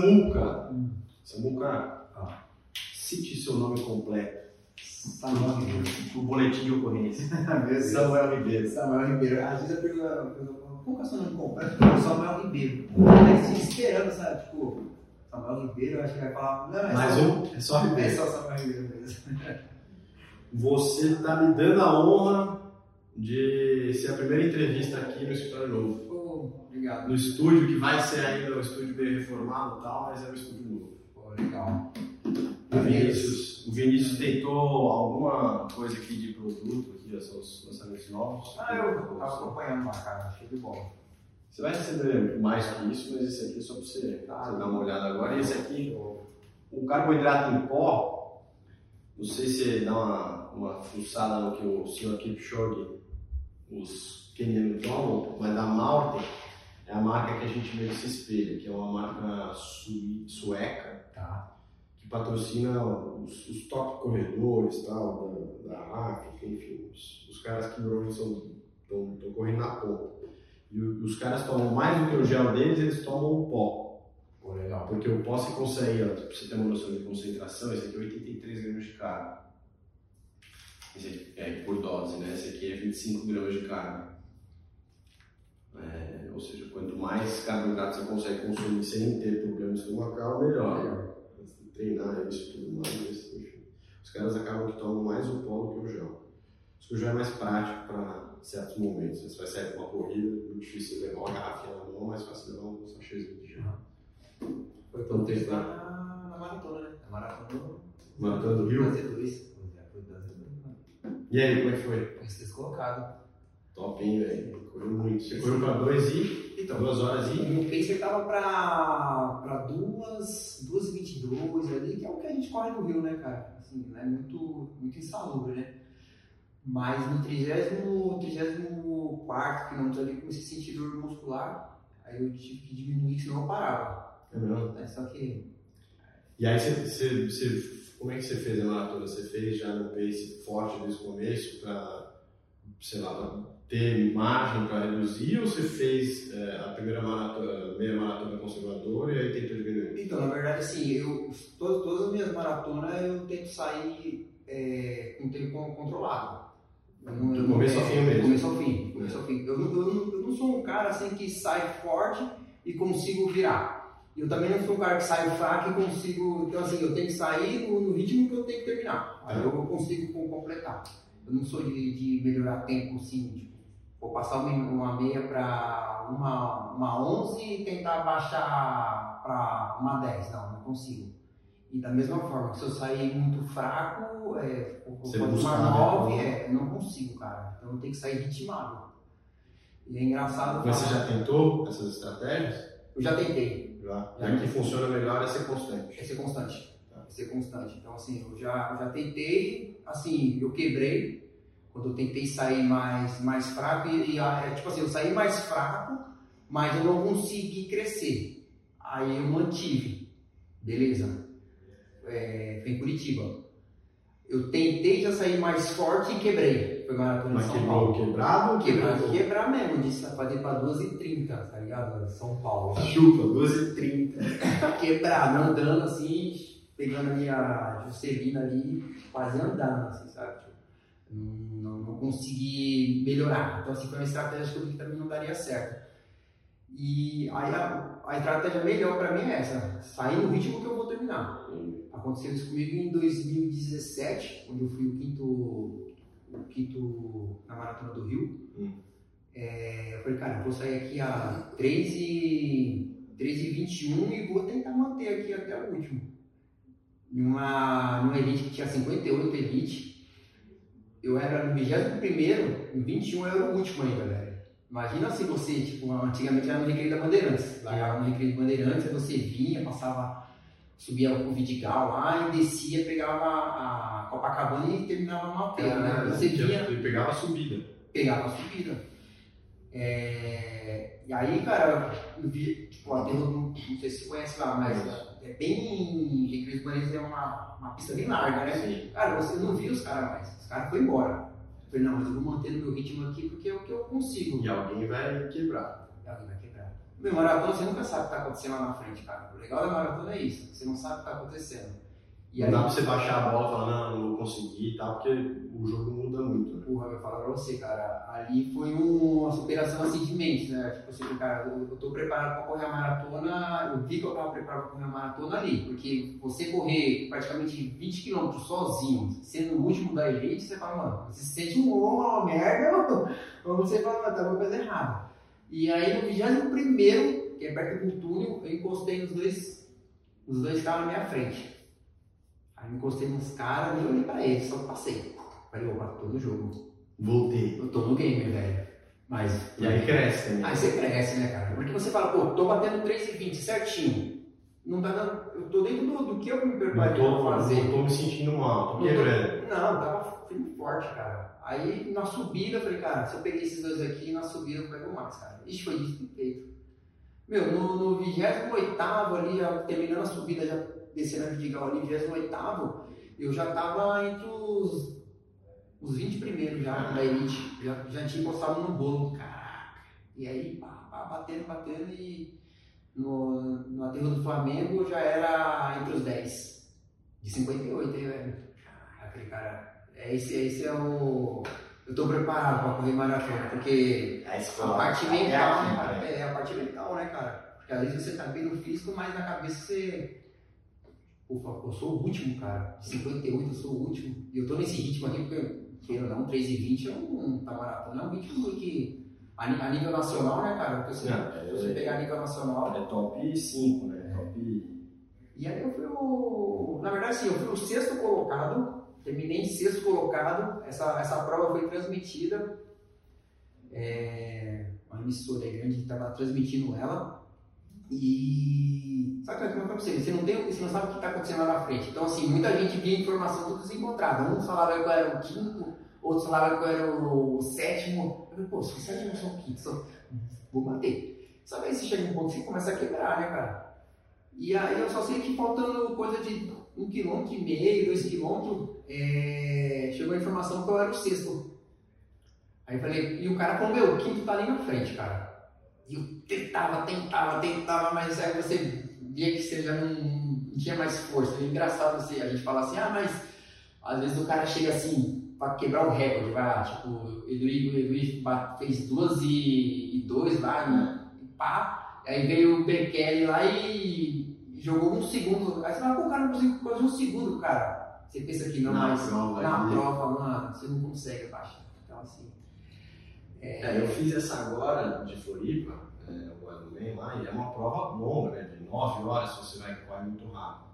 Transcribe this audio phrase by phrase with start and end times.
[0.00, 0.70] Samuca.
[1.22, 2.06] Samuca,
[2.94, 4.44] cite seu nome completo.
[4.76, 5.84] Samuel Ribeiro.
[6.16, 7.26] O boletim de ocorrência.
[7.92, 8.68] Samuel Ribeiro.
[8.68, 9.44] Samuel Ribeiro.
[9.44, 11.76] Às vezes eu pergunto, qual que é o seu nome completo?
[12.02, 12.88] Samuel Ribeiro.
[13.08, 14.44] Aí você esperando, sabe?
[14.44, 14.82] Tipo,
[15.30, 16.70] Samuel Ribeiro, eu acho que vai falar.
[16.70, 17.54] Não, é Mais só, um?
[17.54, 18.16] É só É Ribeiro.
[18.16, 19.24] só Samuel Ribeiro mesmo.
[20.52, 22.60] Você está me dando a honra
[23.16, 26.13] de ser a primeira entrevista aqui no Escritório Novo.
[26.84, 27.08] Obrigado.
[27.08, 30.34] No estúdio, que vai ser ainda um estúdio bem reformado e tal, mas é um
[30.34, 30.92] estúdio novo.
[31.14, 31.92] Pô, legal.
[32.70, 38.54] O Vinícius, o Vinícius tentou alguma coisa aqui de produto, aqui, os lançamentos novos.
[38.58, 40.30] Ah, eu tava acompanhando lá, cara.
[40.32, 40.92] Show de bola.
[41.50, 44.44] Você vai receber mais que isso, mas esse aqui é só para você, Tá.
[44.44, 45.36] você dar uma olhada agora.
[45.36, 45.96] E esse aqui,
[46.70, 48.42] o carboidrato em pó,
[49.16, 52.18] não sei se dá uma, uma fuçada no que o Sr.
[52.18, 52.98] Kipchoge,
[53.70, 56.24] os kenianos tomam, mas a Malte
[56.94, 59.52] é a marca que a gente meio que se espelha, que é uma marca
[60.26, 61.56] sueca, Tá.
[62.00, 67.80] que patrocina os, os top corredores tal, da, da África, enfim, os, os caras que
[67.80, 70.24] normalmente estão correndo na ponta.
[70.72, 74.52] E os caras tomam mais do que o gel deles, eles tomam o pó.
[74.54, 74.88] Legal.
[74.88, 77.96] Porque o pó você consegue, ó, pra você ter uma noção de concentração, esse aqui
[77.96, 79.38] é 83 gramas de carne.
[80.96, 82.34] Esse aqui é por dose, né?
[82.34, 84.13] Esse aqui é 25 gramas de carne.
[85.76, 91.14] É, ou seja, quanto mais carboidrato você consegue consumir sem ter problema estomacal, melhor.
[91.38, 93.64] Você treinar isso e tudo mais, mas, enfim.
[94.02, 96.22] Os caras acabam que tomam mais o pó do que o gel.
[96.78, 99.22] Acho que o gel é mais prático para certos momentos.
[99.22, 102.22] Você vai sair para uma corrida, é muito difícil levar uma garrafinha na mão, mais
[102.22, 103.62] fácil levar um sachêzinho de gel.
[104.38, 106.96] Foi Então, todo tem- na, na maratona, né?
[107.04, 107.80] Na maratona do
[108.18, 108.84] Maratona do Rio?
[108.84, 109.54] Fazer dois.
[111.30, 112.06] E aí, como é que foi?
[112.16, 113.24] Foi sexto colocado.
[113.74, 114.60] Top, hein, velho?
[114.70, 115.24] Correu muito.
[115.28, 116.44] Você correu para dois e.
[116.58, 117.46] Então, duas horas O e.
[117.46, 122.16] meu pacer tava pra, pra duas, duas e vinte e dois ali, que é o
[122.16, 123.56] que a gente corre no Rio, né, cara?
[123.58, 125.74] Assim, é muito, muito insalubre, né?
[126.64, 132.60] Mas no trigésimo, trigésimo quarto quilômetro ali, comecei a sentir dor muscular, aí eu tive
[132.60, 134.14] que diminuir, senão eu parava.
[134.32, 134.72] É mesmo?
[134.72, 134.86] Né?
[134.86, 135.52] Só que,
[136.38, 139.06] E aí, você, você, você- como é que você fez a maratona?
[139.06, 142.22] Você fez já no pace forte desde o começo para,
[142.80, 147.96] sei lá, pra ter margem para reduzir ou você fez é, a primeira maratona, meia
[147.96, 150.02] maratona conservadora e aí tentou diminuir?
[150.04, 155.28] então, na verdade, assim, eu, todas, todas as minhas maratonas eu tento sair é, com
[155.30, 156.44] tempo controlado.
[157.04, 158.14] Eu não- Do eu começo ao fim mesmo.
[158.14, 158.90] Do começo ao fim.
[158.92, 159.44] começo ao fim.
[159.46, 162.24] Eu, não- eu, não- eu não sou um cara assim que sai forte
[162.64, 163.82] e consigo virar.
[164.16, 166.46] Eu também não sou um cara que sai fraco e consigo.
[166.48, 169.22] Então, assim, eu tenho que sair no, no ritmo que eu tenho que terminar.
[169.26, 170.84] Aí eu consigo com- completar.
[171.26, 173.50] Eu não sou de, de melhorar tempo assim,
[174.04, 180.30] vou passar uma, meia para uma, uma 11 e tentar baixar para uma 10.
[180.30, 181.14] Não, não consigo.
[181.72, 186.22] E da mesma forma, se eu sair muito fraco, é, Você uma busca, 9, né?
[186.22, 187.56] é, não consigo, cara.
[187.56, 188.92] Então tenho que sair ritmado.
[189.86, 190.62] E é engraçado.
[190.66, 192.74] Mas você já tentou essas estratégias?
[192.94, 193.80] Eu já tentei.
[193.82, 194.12] Já.
[194.20, 195.98] E a que funciona melhor é ser constante.
[195.98, 196.78] É ser constante.
[196.94, 197.78] É ser constante.
[197.78, 201.23] Então, assim, eu já, eu já tentei, assim, eu quebrei
[201.74, 205.40] quando eu tentei sair mais, mais fraco e, e, é, tipo assim, eu saí mais
[205.40, 206.04] fraco,
[206.48, 208.48] mas eu não consegui crescer.
[208.80, 210.08] Aí eu mantive.
[210.62, 211.26] Beleza.
[212.06, 213.42] É, foi em Curitiba.
[214.28, 216.84] Eu tentei já sair mais forte e quebrei.
[216.86, 217.94] Foi maratona de Mas São Paulo.
[217.94, 219.10] quebrado ou Quebrar, quebrou?
[219.12, 222.08] quebrar mesmo, de fazer pra 12h30, tá ligado?
[222.08, 222.76] São Paulo.
[222.80, 224.78] Chupa, 12h30.
[224.80, 226.34] quebrado, andando assim,
[226.76, 230.43] pegando a minha Juscelina ali, quase andando, assim, sabe?
[231.14, 233.60] Não, não, não consegui melhorar.
[233.60, 235.84] Então, assim, foi uma estratégia que eu vi que também não daria certo.
[236.76, 240.76] E aí a, a estratégia melhor pra mim é essa: sair no ritmo que eu
[240.76, 241.48] vou terminar.
[241.92, 248.06] Aconteceu isso comigo em 2017, onde eu fui o quinto, o quinto na Maratona do
[248.06, 248.50] Rio.
[248.58, 248.72] Hum.
[249.34, 254.26] É, eu falei, cara, eu vou sair aqui a 3 e, 3 e 21 e
[254.32, 256.02] vou tentar manter aqui até o último.
[257.10, 259.93] Numa, numa elite que tinha 58 elite,
[261.04, 264.34] eu era no 21 no 21 eu era o último ainda, velho.
[264.70, 267.62] Imagina se você, tipo, antigamente era no Recreio da Bandeirantes.
[267.62, 270.26] Largava no Recreio da Bandeirantes, aí você vinha, passava,
[270.76, 276.04] subia o Vidigal lá e descia, pegava a Copacabana e terminava no Alteia, né?
[276.10, 277.64] Você vinha, Ele pegava a subida.
[277.92, 278.76] pegava a subida.
[279.72, 281.92] É, E aí, cara,
[282.22, 286.26] eu vi, tipo, eu não, não sei se você conhece lá, mas é bem.
[286.26, 288.52] Recreio do Bandeirantes é uma, uma pista bem larga, né?
[288.52, 288.90] Sim.
[288.92, 290.40] Cara, você não viu os caras mais.
[290.40, 291.28] Os caras foram embora.
[291.70, 293.84] falei, não, mas eu vou manter no meu ritmo aqui porque é o que eu
[293.84, 294.44] consigo.
[294.44, 295.88] E alguém vai quebrar.
[296.04, 296.72] E alguém vai quebrar.
[296.98, 299.32] Meu, maratona você nunca sabe o que está acontecendo lá na frente, cara.
[299.34, 301.83] O legal da maratona é isso, você não sabe o que está acontecendo.
[302.34, 304.76] E aí, dá pra você baixar a bola e falar, não, não vou conseguir e
[304.76, 306.56] tal, porque o jogo muda muito.
[306.56, 306.64] Né?
[306.66, 310.68] Porra, eu falo pra você, cara, ali foi uma superação assim de mente, né?
[310.70, 314.14] Tipo assim, cara, eu, eu tô preparado pra correr a maratona, eu vi que eu
[314.16, 319.54] tava preparado pra correr a maratona ali, porque você correr praticamente 20 km sozinho, sendo
[319.54, 323.14] o último da elite, você fala, mano, você se sente um uma merda,
[323.46, 325.04] ou você fala, mano, tá uma coisa errada.
[325.48, 326.08] E aí no
[326.52, 329.70] 21 que é perto do túnel, eu encostei nos dois,
[330.26, 331.53] os dois estavam na minha frente.
[332.64, 335.14] Aí encostei nos caras, nem olhei pra eles, só passei.
[335.50, 336.72] Falei, opa, tô no jogo.
[336.98, 337.58] Voltei.
[337.58, 338.66] Eu tô no game, velho.
[339.08, 339.58] Mas.
[339.58, 340.42] E aí cresce, né?
[340.44, 341.54] Aí você cresce, né, cara?
[341.54, 344.24] Porque você fala, pô, tô batendo 3,20 certinho.
[344.64, 345.30] Não tá dando.
[345.34, 347.64] Eu tô dentro do, do que eu me preparei pra fazer.
[347.64, 349.42] Não tô me sentindo mal, tô quebrando.
[349.42, 351.38] Não, tava firme forte, cara.
[351.44, 354.70] Aí na subida eu falei, cara, se eu peguei esses dois aqui, na subida eu
[354.70, 355.42] pego mais, cara.
[355.46, 356.54] Isso foi dito feito.
[357.28, 358.54] Meu, no, no 28
[359.14, 360.56] ali, já terminando a subida, já
[360.94, 362.84] descendo a Vidigal ali, 28
[363.18, 364.96] eu já estava entre os,
[365.80, 367.62] os 20 primeiros já da elite.
[367.62, 369.16] Já, já tinha encostado no bolo.
[369.16, 369.80] Caraca.
[370.16, 372.40] E aí, pá, pá, batendo, batendo e
[372.94, 376.54] no, no aterro do Flamengo já era entre os 10.
[377.22, 378.36] De 58, hein, velho?
[379.00, 379.86] Aquele cara.
[379.96, 381.42] É, esse, esse é o.
[381.86, 386.04] Eu tô preparado para correr maratona, porque a, a parte mental, né, cara?
[386.06, 387.56] É, a parte mental, né, cara?
[387.58, 390.23] Porque às vezes você tá bem no físico, mas na cabeça você
[391.42, 392.78] eu sou o último, cara.
[392.80, 394.26] De 58 eu sou o último.
[394.32, 398.02] E eu tô nesse ritmo aqui porque, queira dar um 3,20 é um, tá maratona,
[398.02, 399.04] é um ritmo que.
[399.36, 400.82] A, a nível nacional, né, cara?
[400.82, 402.76] Porque você, Não, é, você pegar a nível nacional.
[402.76, 404.12] É top 5, né?
[404.14, 404.74] Top.
[405.36, 406.80] E aí eu fui o.
[406.82, 408.84] Na verdade, sim, eu fui o sexto colocado.
[409.02, 410.62] Terminei em sexto colocado.
[410.64, 412.58] Essa, essa prova foi transmitida.
[413.72, 417.23] É, uma emissora grande que estava transmitindo ela.
[417.90, 419.98] E sabe o que eu pra você?
[419.98, 421.90] Você não, tem, você não sabe o que está acontecendo lá na frente.
[421.90, 424.34] Então, assim, muita gente via informação tudo desencontrada.
[424.34, 428.28] Um falava que eu era o quinto, outro falava que eu era o sétimo.
[428.30, 429.86] Eu falei, pô, se o sétimo sou o quinto,
[430.52, 431.40] vou bater.
[431.44, 433.74] Só que aí você chega um ponto que você começa a quebrar, né, cara?
[434.36, 438.76] E aí eu só sei que faltando coisa de um quilômetro e meio, dois quilômetros,
[438.88, 439.90] é...
[439.92, 441.54] chegou a informação que eu era o sexto.
[442.66, 445.23] Aí eu falei, e o cara falou, meu, o quinto tá ali na frente, cara.
[445.88, 450.76] E eu tentava, tentava, tentava, mas aí você via que você já não, não tinha
[450.76, 451.42] mais força.
[451.42, 453.10] É engraçado assim, a gente fala assim, ah, mas
[453.82, 458.58] às vezes o cara chega assim para quebrar o recorde, vai lá, tipo, o Edu,
[458.58, 464.24] fez 12 e 2 lá e, pá, aí veio o Bekele lá e,
[464.64, 465.64] jogou um segundo.
[465.64, 468.06] Aí você fala, pô, o cara não conseguiu fazer um segundo, cara.
[468.08, 471.60] Você pensa que não, na mas na prova, mano, você não consegue abaixar.
[471.84, 472.33] Então assim.
[473.44, 477.52] É, eu fiz essa agora de Floripa, é, agora no meio lá, e é uma
[477.52, 478.42] prova longa, né?
[478.44, 480.70] De 9 horas você vai correr muito rápido.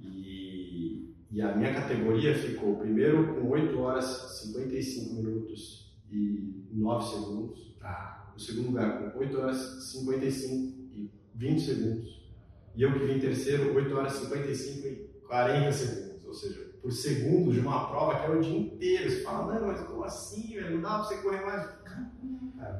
[0.00, 4.04] E, e a minha categoria ficou primeiro com 8 horas
[4.40, 7.76] 55 minutos e 9 segundos.
[7.78, 8.32] Tá.
[8.34, 9.58] O segundo lugar com 8 horas
[9.92, 10.54] 55
[10.90, 12.24] e 20 segundos.
[12.74, 14.94] E eu que vim terceiro, 8 horas 55 e
[15.28, 16.24] 40 segundos.
[16.24, 19.10] Ou seja, por segundo de uma prova que é o dia inteiro.
[19.10, 20.74] Você fala, não, mas como assim, velho?
[20.74, 21.66] Não dá pra você correr mais.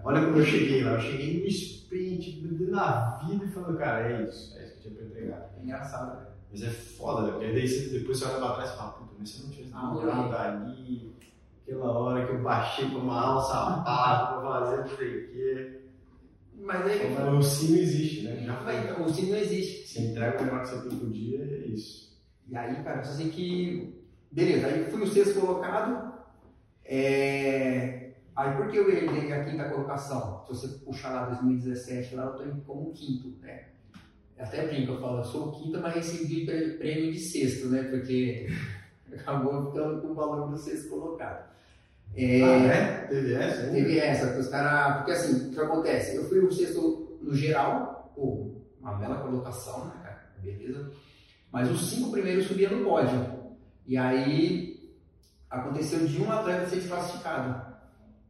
[0.05, 0.93] Olha como eu cheguei lá.
[0.93, 4.59] Eu cheguei no sprint, dando a vida e falando, cara, é isso.
[4.59, 5.51] É isso que tinha pra entregar.
[5.57, 6.35] É engraçado, velho.
[6.53, 7.33] Mas é foda?
[7.33, 9.53] Porque daí você, depois você olha pra trás e fala, puta, mas se eu não
[9.53, 11.17] tivesse namorado ah, ali,
[11.63, 15.81] aquela hora que eu baixei pra uma o sapato, pra fazer não sei o quê.
[16.59, 17.11] Mas aí.
[17.11, 18.45] Então, o sim não existe, né?
[18.45, 19.03] Já foi.
[19.03, 19.89] O sim não existe.
[19.89, 22.04] Se entrega o melhor que você tem por dia, é isso.
[22.49, 24.05] E aí, cara, só sei que.
[24.31, 26.13] Beleza, aí fui o sexto colocado.
[26.85, 28.11] É...
[28.37, 30.45] Aí por que eu herdei a quinta colocação?
[30.45, 33.67] Se você puxar lá 2017, lá eu tô como quinto, né?
[34.37, 37.85] Até brinco, eu falo, eu sou o quinto, mas recebi prêmio de sexto, né?
[37.85, 38.49] Porque
[39.15, 41.55] acabou ficando com o valor do sexto colocado.
[42.17, 43.07] É, ah, é?
[43.07, 43.67] Teve essa?
[43.67, 43.73] Hein?
[43.73, 44.97] Teve essa, os caras.
[44.99, 46.17] Porque assim, o que acontece?
[46.17, 50.31] Eu fui o sexto no geral, pô, uma bela colocação, né, cara?
[50.43, 50.91] Beleza.
[51.55, 53.33] Mas os cinco primeiros subiam no pódio.
[53.87, 54.93] E aí
[55.49, 57.75] aconteceu de um atleta ser desclassificado.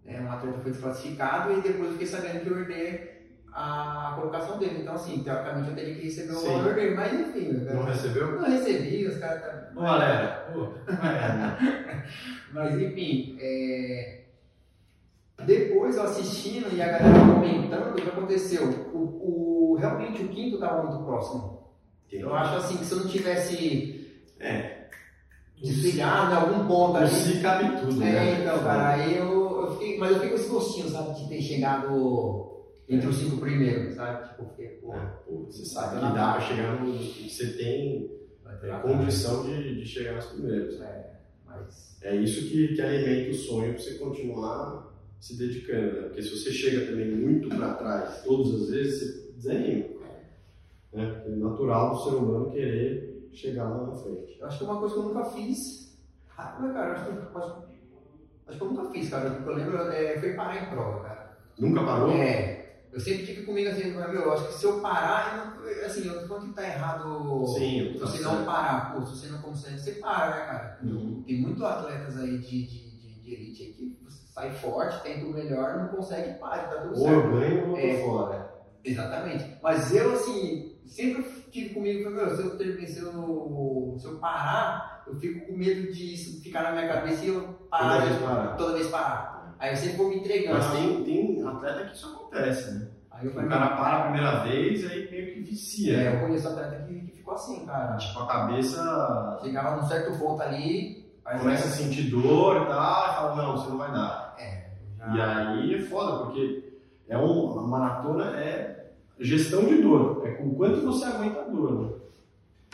[0.05, 3.15] É, um atleta foi desclassificado e depois eu fiquei sabendo que eu herdei
[3.51, 4.83] a colocação dele.
[4.83, 7.53] Então, assim, teoricamente eu teria que receber o valor dele, mas enfim.
[7.53, 8.39] Não recebeu?
[8.39, 9.41] Não recebi, os caras.
[9.41, 9.73] Tá...
[9.75, 10.47] Ô, galera,
[12.53, 14.25] mas enfim, é...
[15.47, 18.69] depois eu assistindo e a galera comentando o que aconteceu.
[18.93, 21.64] O, o realmente o quinto estava muito próximo.
[22.19, 24.01] Eu acho assim que se eu não tivesse.
[24.41, 24.89] É.
[25.63, 27.09] desligado em algum ponto ali.
[27.11, 28.41] Se cabe tudo, É, né?
[28.43, 31.41] então, cara, aí eu, eu fiquei, mas eu fiquei com esse gostinho, sabe, de ter
[31.41, 32.51] chegado
[32.89, 34.29] entre os cinco primeiros, sabe?
[34.29, 36.93] Tipo, fiquei, pô, É, pô, você sabe que dá pra chegar no.
[36.99, 38.11] Você tem
[38.63, 40.81] é, condição de, de chegar nos primeiros.
[40.81, 41.11] É,
[41.47, 41.97] mas.
[42.03, 46.03] É isso que, que alimenta o sonho pra você continuar se dedicando, né?
[46.09, 49.94] Porque se você chega também muito pra trás, todas as vezes, você desanima.
[50.95, 51.23] Né?
[51.27, 54.37] É natural do ser humano querer chegar lá na frente.
[54.41, 55.99] Eu acho que é uma coisa que eu nunca fiz.
[56.37, 57.65] Ah, cara, acho que, acho,
[58.47, 59.29] acho que eu nunca fiz, cara.
[59.31, 61.39] O que eu lembro é, foi parar em prova, cara.
[61.59, 62.11] Nunca parou?
[62.13, 62.63] É.
[62.93, 66.07] Eu sempre tive comigo assim, meu, eu acho que se eu parar, eu não- assim,
[66.07, 68.33] eu não que tá errado Sim, se você certo.
[68.37, 70.79] não parar, pô, se você não consegue, você para, né, cara?
[70.85, 71.25] Uhum.
[71.27, 75.27] Tem muitos atletas aí de, de, de, de elite aí que você sai forte, tenta
[75.27, 77.31] o melhor, não consegue, para, tá tudo Ou eu certo.
[77.33, 78.05] ganho ou eu tô É.
[78.05, 78.55] fora.
[78.85, 79.59] Exatamente.
[79.61, 84.19] Mas eu, assim, sempre tive comigo, falei, meu, se eu, ter, se, eu, se eu
[84.19, 88.07] parar, eu fico com medo de isso ficar na minha cabeça e eu parar, Toda
[88.07, 88.57] vez parar.
[88.57, 89.57] toda vez parar.
[89.59, 90.59] Aí eu sempre vou me entregando.
[90.59, 92.89] Mas tem, tem atleta que isso acontece, né?
[93.11, 95.95] Aí O cara para a primeira vez, aí meio que vicia.
[95.97, 96.17] é, né?
[96.17, 97.97] eu conheço atleta que, que ficou assim, cara.
[97.97, 103.15] Tipo, a cabeça Chegava num certo ponto ali, começa a sentir dor e tal, e
[103.15, 104.37] fala, não, você não vai dar.
[104.99, 106.73] já- E aí é foda, porque
[107.09, 108.84] é um, a maratona é
[109.21, 112.01] gestão de dor, é com quanto você aguenta a dor.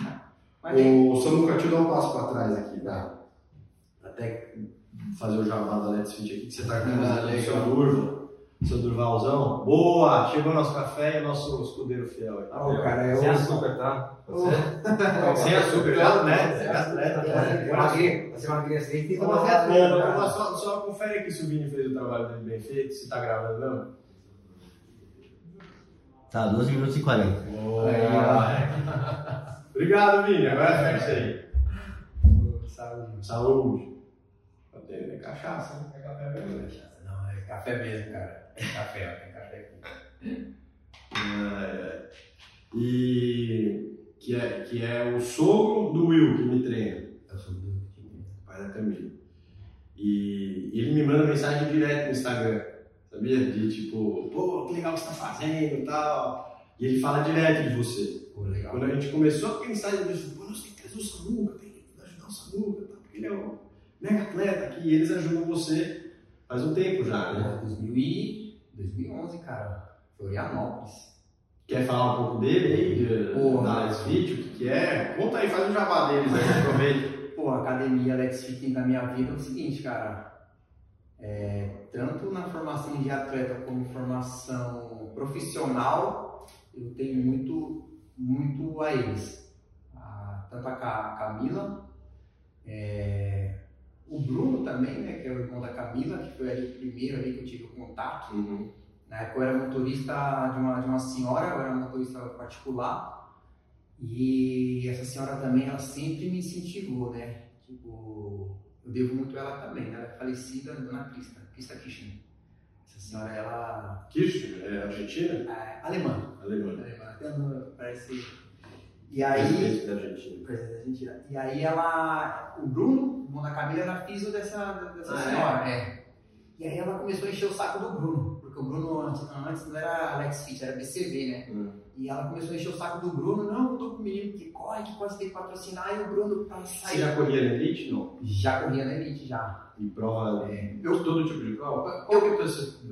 [0.01, 1.09] Né?
[1.11, 3.15] O Samuca, deixa eu dar um passo para trás aqui, tá?
[4.05, 4.55] Até
[5.19, 8.29] fazer o jabá da Let's Fit aqui, que você tá com Ah, o seu Durval,
[8.63, 9.65] seu Durvalzão.
[9.65, 10.29] Boa!
[10.29, 12.39] Chegou nosso café e nosso escudeiro fiel.
[12.41, 12.45] aí.
[12.47, 14.17] Ô, cara, eu- Sem açúcar, tá?
[14.29, 14.51] Você?
[15.43, 16.57] Sem açúcar, já, né?
[16.57, 17.69] Você é atleta, né?
[17.69, 21.49] É magrinho, você é magrinho assim, tem que tomar só, só confere aqui se o
[21.49, 24.00] Vini fez o trabalho dele bem feito, se tá gravando não.
[26.31, 27.41] Tá, 12 minutos e 40.
[29.75, 30.47] Obrigado, Vini.
[30.47, 31.45] Agora fecha aí.
[32.69, 33.27] Saúde.
[33.27, 33.91] Saúde.
[34.89, 35.91] Tem cachaça, né?
[35.97, 36.81] É café mesmo.
[37.05, 38.53] Não, é café mesmo, cara.
[38.57, 40.55] É café, tem café aqui.
[41.13, 42.11] É,
[42.75, 47.81] E que é, que é o sogro do Will que me treina, Eu sou do
[48.47, 49.11] pai da Camila.
[49.97, 52.63] E ele me manda mensagem direto no Instagram,
[53.21, 53.53] sabia?
[53.53, 56.65] De tipo, pô, que legal que você tá fazendo e tal.
[56.79, 58.31] E ele fala direto de você.
[58.35, 58.73] Pô, legal.
[58.73, 61.59] Quando a gente começou a pensar em isso, pô, nós tem que trazer o Samuca,
[61.59, 62.97] tem que ajudar o Samuca, tá?
[63.03, 63.59] porque ele é um
[64.01, 66.13] mega atleta aqui e eles ajudam você
[66.49, 67.61] faz um tempo já, né?
[67.63, 68.61] É, 2000 e...
[68.75, 70.01] 2011, cara.
[70.17, 71.11] Florianópolis.
[71.67, 73.63] Quer falar um pouco dele aí, Porra.
[73.63, 75.15] da Alex Fit, o que, que é?
[75.17, 77.37] Conta aí, faz um jabá deles aí, aproveita.
[77.37, 80.40] Pô, a academia Alex Fit da minha vida é o seguinte, cara.
[81.21, 89.55] É, tanto na formação de atleta como formação profissional, eu tenho muito, muito a eles.
[89.95, 91.91] A- tanto a Ca- a Camila,
[92.67, 93.59] é,
[94.09, 97.19] o Bruno também, né, que é o irmão da Camila, que foi ali o primeiro
[97.19, 98.35] ali que eu tive o contato.
[99.09, 103.21] Na época eu era motorista de uma, de uma senhora, eu era motorista particular.
[103.99, 107.43] E essa senhora também, ela sempre me incentivou, né?
[107.67, 108.57] Tipo,
[108.91, 109.95] eu devo muito a ela também, né?
[109.99, 112.15] Ela é falecida, Dona Crista, Crista Kirchner.
[112.87, 115.53] Essa senhora, ela Kirch, é Argentina?
[115.53, 116.37] é alemã.
[116.43, 116.83] Alemanha.
[116.83, 118.27] alemã, até no- parece...
[119.13, 119.47] E aí...
[119.47, 120.47] Presidente da Argentina.
[120.47, 121.25] Presidente da Argentina.
[121.31, 125.23] E aí ela, o Bruno, irmão da Camila, era fisio dessa, dessa Ah, é?
[125.23, 125.69] senhora.
[125.69, 126.05] É.
[126.61, 129.67] E aí ela começou a encher o saco do Bruno, porque o Bruno antes, antes
[129.67, 131.49] não era Alex Fit, era BCV, né?
[131.51, 131.73] Hum.
[131.97, 134.35] E ela começou a encher o saco do Bruno, não, eu tô com o menino
[134.35, 137.55] que corre, que pode ter que patrocinar, e o Bruno pra Você já corria na
[137.55, 137.91] Elite?
[137.91, 138.19] Não.
[138.23, 139.73] Já corria na Elite, já.
[139.79, 140.77] E prova, É.
[140.83, 142.05] eu todo tipo de prova?
[142.07, 142.45] Qual que é o teu,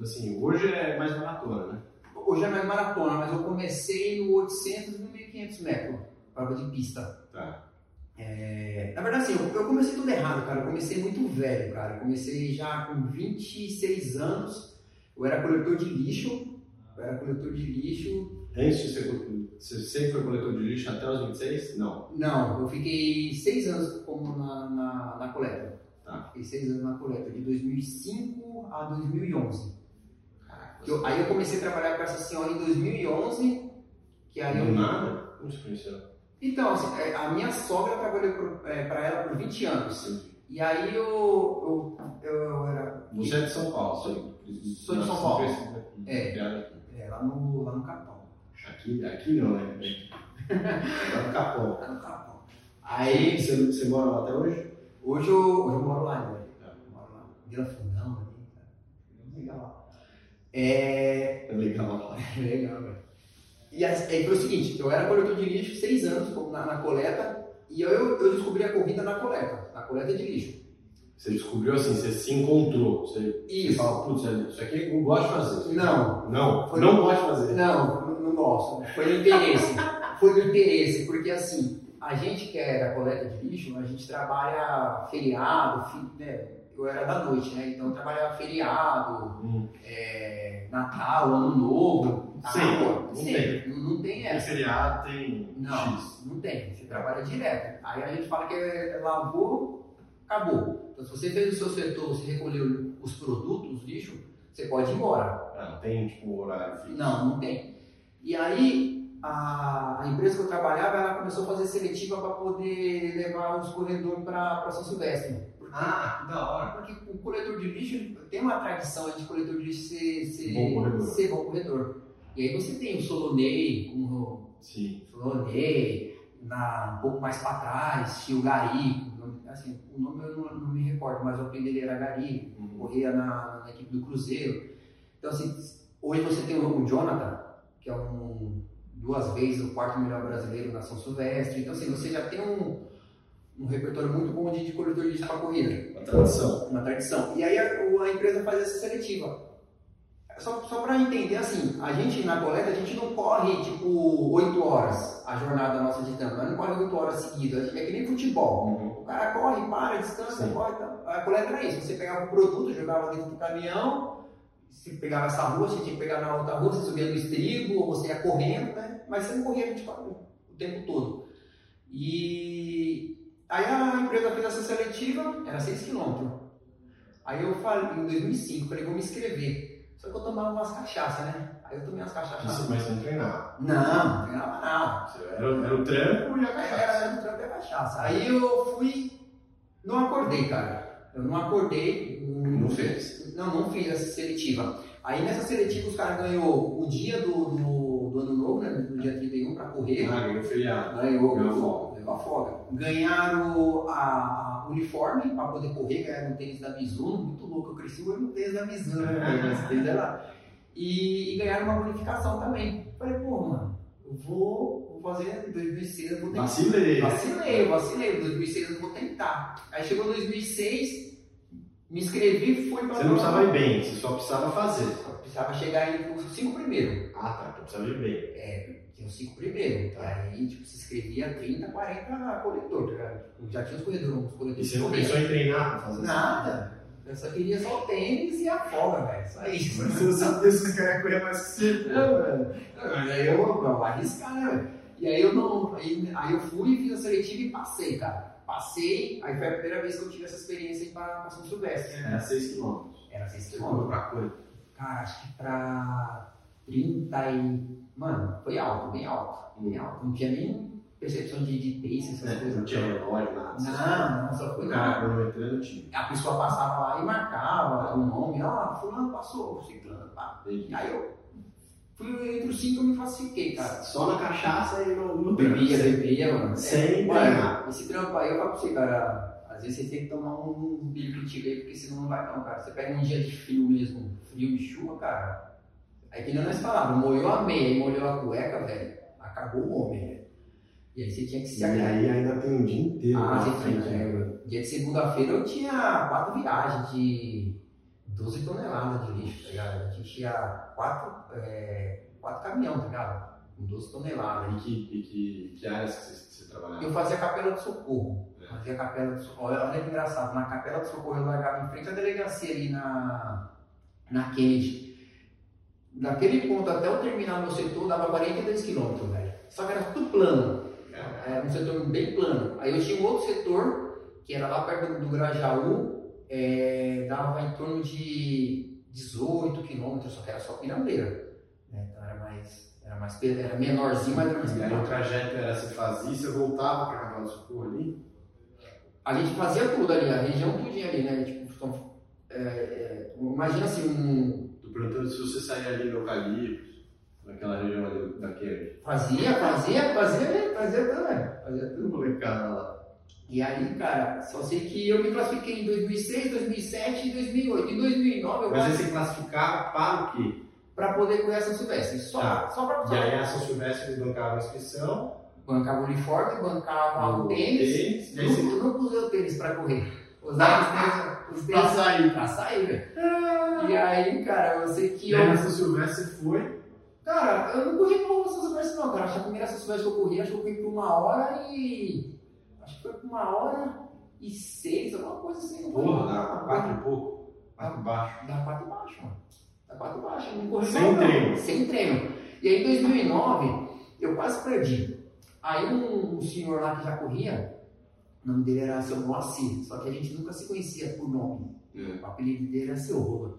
[0.03, 1.83] assim, hoje é mais maratona, né?
[2.15, 6.01] Hoje é mais maratona, mas eu comecei no 800 e no 1500 metros,
[6.35, 7.29] prova de pista.
[7.33, 7.68] Tá.
[8.19, 10.61] É, na verdade, assim, eu, eu comecei tudo errado, cara.
[10.61, 11.95] Eu comecei muito velho, cara.
[11.97, 14.77] Eu comecei já com 26 anos.
[15.17, 16.59] Eu era coletor de lixo.
[16.97, 18.49] Eu era coletor de lixo.
[18.57, 21.79] Antes de ser, você sempre foi coletor de lixo até os 26?
[21.79, 22.11] Não.
[22.17, 25.79] Não, eu fiquei 6 anos como na, na, na coleta.
[26.05, 26.25] Tá.
[26.29, 29.75] Fiquei 6 anos na coleta, de 2005 a 2011.
[30.47, 30.79] Caraca.
[30.91, 33.71] Eu- aí eu comecei a trabalhar com essa senhora em 2011.
[34.33, 35.21] Que aí Do eu, nada?
[35.39, 35.99] Como você conheceu?
[36.41, 38.75] Então, assim, é, a minha sogra trabalhou para
[39.07, 40.31] ela por 20 anos.
[40.49, 43.09] E aí eu, eu, eu era.
[43.13, 43.97] Você é de São Paulo?
[43.97, 44.41] Sou,
[44.77, 45.45] Sou de São Paulo.
[46.07, 46.39] É.
[46.39, 46.73] É.
[46.95, 48.29] É, lá no, lá no Capão.
[48.67, 50.09] Aqui, aqui não, né?
[50.49, 51.81] Lá no Capão.
[51.81, 52.41] Lá no Capão.
[52.83, 54.73] Aí, Você, você mora lá até hoje?
[55.03, 56.39] hoje eu, hoje eu moro lá, né?
[56.61, 56.73] Tá.
[56.85, 57.27] Eu moro lá.
[57.47, 58.67] Vila Fundão, ali, cara.
[59.37, 59.89] Legal lá.
[60.53, 61.49] É.
[61.51, 62.17] É legal lá.
[62.39, 63.08] Legal, velho.
[63.79, 67.47] E aí foi o seguinte, eu era coletor de lixo seis anos na, na coleta,
[67.71, 70.59] E eu, eu descobri a corrida na coleta, na coleta de lixo.
[71.17, 73.03] Você descobriu assim, você se encontrou.
[73.03, 73.77] Você, Isso.
[73.77, 75.75] fala, putz, isso aqui eu gosto de fazer.
[75.75, 77.53] Não, Não, Foi- não gosto de fazer.
[77.55, 78.85] Não, não, gosto.
[78.95, 79.75] Foi no interesse.
[80.19, 84.07] Foi no interesse, porque assim, a gente que é da coleta de lixo, a gente
[84.09, 86.49] trabalha feriado, né?
[86.79, 87.71] Eu era da noite, né?
[87.71, 89.69] Então eu trabalhava feriado, Hum.
[89.85, 92.35] é, Natal, Ano Novo.
[92.53, 93.69] Sim, Ah, pô, não sim, tem.
[93.69, 94.47] Não, não tem Tem essa.
[94.53, 96.23] feriado, tem Não, X.
[96.25, 96.73] não tem.
[96.75, 97.85] Você trabalha direto.
[97.85, 99.97] Aí a gente fala que é lavou,
[100.29, 100.93] acabou.
[100.93, 104.17] Então se você fez o seu setor, você recolheu os produtos, os lixo,
[104.53, 105.25] você pode ir embora.
[105.59, 106.97] Ah, não tem tipo horário fixo.
[106.97, 107.77] Não, não tem.
[108.23, 113.17] E aí, a, a empresa que eu trabalhava, ela começou a fazer seletiva para poder
[113.17, 115.58] levar os corredores para São Silvestre.
[115.73, 116.71] Ah, que da hora.
[116.73, 120.75] porque o coletor de lixo tem uma tradição de coletor de lixo ser, ser, Bom
[120.75, 121.03] corredor.
[121.03, 122.03] ser bom corredor.
[122.37, 125.03] E aí você tem o Solonei, como Sim.
[125.11, 129.09] Solonei, na, um pouco mais para trás, tinha o Gari,
[129.49, 132.79] assim, o nome eu não, não me recordo, mas o apelido dele era Gari, Uhum.
[132.79, 134.71] corria na, na equipe do Cruzeiro.
[135.19, 135.53] Então, assim,
[136.01, 137.41] hoje você tem o Jonathan,
[137.81, 138.63] que é um,
[138.95, 141.61] duas vezes o quarto melhor brasileiro na São Silvestre.
[141.63, 142.85] Então, assim, você já tem um,
[143.59, 146.69] um repertório muito bom de, de para corrida, A tradição.
[146.69, 147.37] uma tradição.
[147.37, 149.49] E aí a, a empresa faz essa seletiva.
[150.39, 154.63] Só, só para entender, assim, a gente na coleta, a gente não corre, tipo, 8
[154.65, 156.37] horas a jornada nossa de campo.
[156.37, 157.75] Não corre 8 horas seguidas.
[157.75, 158.69] É que nem futebol.
[158.69, 158.89] Uhum.
[159.01, 160.53] O cara corre, para, descansa, Sim.
[160.53, 160.75] corre.
[160.75, 161.81] Então, a coleta era isso.
[161.81, 164.25] Você pegava o produto, jogava dentro do caminhão,
[164.71, 167.81] você pegava essa rua, você tinha que pegar na outra rua, você subia no estribo,
[167.81, 169.03] ou você ia correndo, né?
[169.09, 171.29] Mas você não corria 24 o tempo todo.
[171.93, 173.18] E
[173.49, 176.49] aí a empresa fez essa seletiva, era 6 km.
[177.25, 179.87] Aí eu falei, em 2005, falei, vou me inscrever.
[179.99, 181.51] Só que eu tomava umas cachaças, né?
[181.65, 182.53] Aí eu tomei umas cachaças.
[182.53, 183.57] Isso, mas você não treinava.
[183.61, 185.13] Não, não treinava nada.
[185.37, 186.83] Era, era o trampo e a cachaça.
[186.83, 188.03] Era no trampo e a cachaça.
[188.03, 189.13] Aí eu fui.
[189.85, 191.11] Não acordei, cara.
[191.15, 192.25] Eu não acordei.
[192.27, 193.35] Não fez.
[193.35, 194.83] Não, não fiz essa seletiva.
[195.03, 198.71] Aí nessa seletiva os caras ganhou o dia do, do, do ano novo, né?
[198.71, 200.07] No dia 31 pra correr.
[200.07, 201.03] Ah, ganhou feriado.
[201.03, 202.51] Ganhou, Ganhou a ganhou, folga.
[202.73, 203.89] ganhou a.
[203.89, 207.71] Ganharam a uniforme para poder correr, ganharam o tênis da Mizuno, muito louco.
[207.71, 209.53] Eu cresci o no tênis da Mizuno, né?
[209.53, 210.35] Esse tênis é lá.
[210.75, 212.87] E, e ganharam uma bonificação também.
[212.99, 216.43] Falei, pô, mano, eu vou, vou fazer em 2006, eu vou tentar.
[216.43, 217.01] Vacilei.
[217.01, 218.17] Vacilei, vacilei.
[218.17, 219.69] Em 2006 eu vou tentar.
[219.73, 221.19] Aí chegou 2006,
[221.91, 224.85] me inscrevi, fui pra Você não precisava ir bem, você só precisava fazer.
[224.85, 227.11] Eu precisava chegar os cinco primeiros.
[227.17, 227.51] Ah, tá.
[227.51, 228.15] Então precisava ir bem.
[228.15, 229.97] É, tinha os cinco primeiros.
[229.99, 233.25] Aí, tipo, se inscrevia 30, 40 coletor, tá ligado?
[233.37, 234.71] Tipo, Já tinha os corredores, os E coletores.
[234.71, 236.79] você não pensou em treinar pra fazer Nada.
[237.07, 239.29] Eu só queria só o tênis e a folga, velho.
[239.29, 239.83] Só isso.
[239.83, 241.73] Mas você sabia se os caras corriam mais que você.
[241.89, 242.55] Não, velho.
[242.77, 244.69] Mas aí eu eu vou arriscar, né, velho?
[244.99, 245.75] E aí eu não.
[245.75, 248.37] Aí, aí eu fui, fiz a seletiva e passei, cara.
[248.47, 251.45] Passei, aí foi a primeira vez que eu tive essa experiência em para pra São
[251.45, 252.01] Silvestre.
[252.03, 252.09] né?
[252.11, 252.89] Era 6 km.
[253.11, 253.89] Era 6 Você quilômetros.
[253.89, 254.37] pra quanto?
[254.75, 256.35] Cara, acho que pra
[256.69, 257.79] 30 e.
[257.97, 259.61] Mano, foi alto, bem alto.
[259.61, 260.07] Bem alto.
[260.07, 260.69] Não tinha nem
[261.01, 262.57] percepção de, de pace, essas É, coisas.
[262.59, 263.57] não tinha relógio, nada.
[263.61, 265.99] Não, não, só foi O cara cronometrando tinha.
[265.99, 270.43] A pessoa passava lá e marcava o nome, ó, fulano passou, ciclano, pá.
[270.47, 271.17] Aí eu
[271.95, 273.83] fui entre os cinco me classifiquei, cara.
[273.83, 276.57] Só na cachaça e no, no Bebia, bebia, mano.
[276.57, 277.65] Sem Mano, treinar.
[277.69, 279.35] esse trampo aí eu falo pra você, cara.
[279.51, 282.61] Às vezes você tem que tomar um bilhete aí, porque senão não vai não, cara.
[282.61, 285.48] Você pega um dia de frio mesmo, frio e chuva, cara.
[286.11, 288.99] Aí que nem nós falávamos, molhou a meia e molhou a cueca, velho.
[289.21, 290.29] Acabou o homem, velho.
[290.97, 293.19] E aí você tinha que se E aí ainda tem um dia inteiro.
[293.19, 293.81] Ah, você tinha.
[293.81, 294.39] né?
[294.47, 295.71] Dia de segunda-feira eu tinha
[296.09, 297.61] quatro viagens de
[298.07, 299.83] 12 toneladas de lixo, tá ligado?
[299.83, 300.33] A gente tinha
[300.75, 303.39] quatro, é, quatro caminhões, tá ligado?
[303.57, 304.55] Com 12 toneladas.
[304.55, 306.83] E que, e que, que áreas que você, que você trabalhava?
[306.83, 308.29] Eu fazia capela do socorro.
[308.41, 308.47] É.
[308.47, 309.47] Fazia capela do socorro.
[309.53, 310.35] Olha, olha que engraçado.
[310.35, 313.51] Na capela do socorro eu largava em frente à delegacia ali na,
[314.11, 314.88] na Kennedy.
[316.01, 319.33] Daquele ponto até eu terminar meu setor dava 42 quilômetros, velho.
[319.49, 320.69] Só que era tudo plano.
[321.27, 322.61] Era um setor bem plano.
[322.61, 327.53] Aí eu tinha um outro setor, que era lá perto do Grajaú, é, dava em
[327.53, 331.35] torno de 18 quilômetros, só que era só pinadeira.
[331.73, 331.87] Né?
[331.91, 335.55] Então era mais, era mais era menorzinho, mas era mais E aí o trajeto era
[335.55, 338.07] você fazia, você voltava pra Cavalo do Socorro ali?
[339.05, 341.25] A gente fazia tudo ali, a região tudinha ali, né?
[341.25, 341.95] Tipo, são-
[342.31, 344.48] é, é, imagina assim, um,
[344.79, 346.65] Tô perguntando se você saía ali no Eucalipto,
[347.25, 348.81] naquela região ali daquele.
[348.85, 351.31] fazia, fazia, fazia, fazia tudo, velho.
[351.45, 351.89] Fazia tudo.
[351.89, 352.79] molecada lá.
[353.29, 357.69] E aí, cara, só sei que eu me classifiquei em 2006, 2007 e 2008.
[357.73, 360.43] Em 2009 eu Mas quase você classificava para o quê?
[360.75, 361.99] para poder correr a São Silvestre.
[361.99, 362.51] Só, Tá.
[362.51, 367.17] só para E aí a São Silvestre eles bancavam a inscrição, Bancava o uniforme, bancava
[367.21, 368.15] o tênis.
[368.15, 369.93] Tênis, Nunca, nunca usei o tênis pra correr.
[370.23, 372.13] Usava os tênis, os Pra tênis sair.
[372.13, 373.69] pra sair, velho.
[373.71, 376.59] E aí, cara, eu sei que E aí nessa Silvestre foi.
[377.05, 379.05] Cara, eu não corri por São Silvestre não, cara.
[379.05, 381.47] Acho que a primeira Silvestre que eu corri, acho que eu corri por uma hora
[381.51, 382.19] e.
[382.63, 383.75] Acho que foi por uma hora
[384.21, 385.63] e seis, alguma coisa assim.
[385.63, 385.73] não?
[385.73, 387.33] Porra, dá quatro e pouco.
[387.57, 388.27] Quatro baixo.
[388.27, 389.17] Dá quatro e baixo, mano.
[389.69, 390.29] Dá quatro e baixo.
[390.35, 390.97] eu Não corri Sem não.
[390.97, 391.37] treino.
[391.37, 392.13] Sem treino.
[392.43, 393.69] E aí em 2009,
[394.01, 394.99] eu quase perdi.
[395.43, 397.58] Aí um senhor lá que já corria,
[398.29, 401.57] o nome dele era seu Moacir, só que a gente nunca se conhecia por nome.
[401.75, 402.03] É.
[402.03, 403.39] O apelido dele era seu Rola.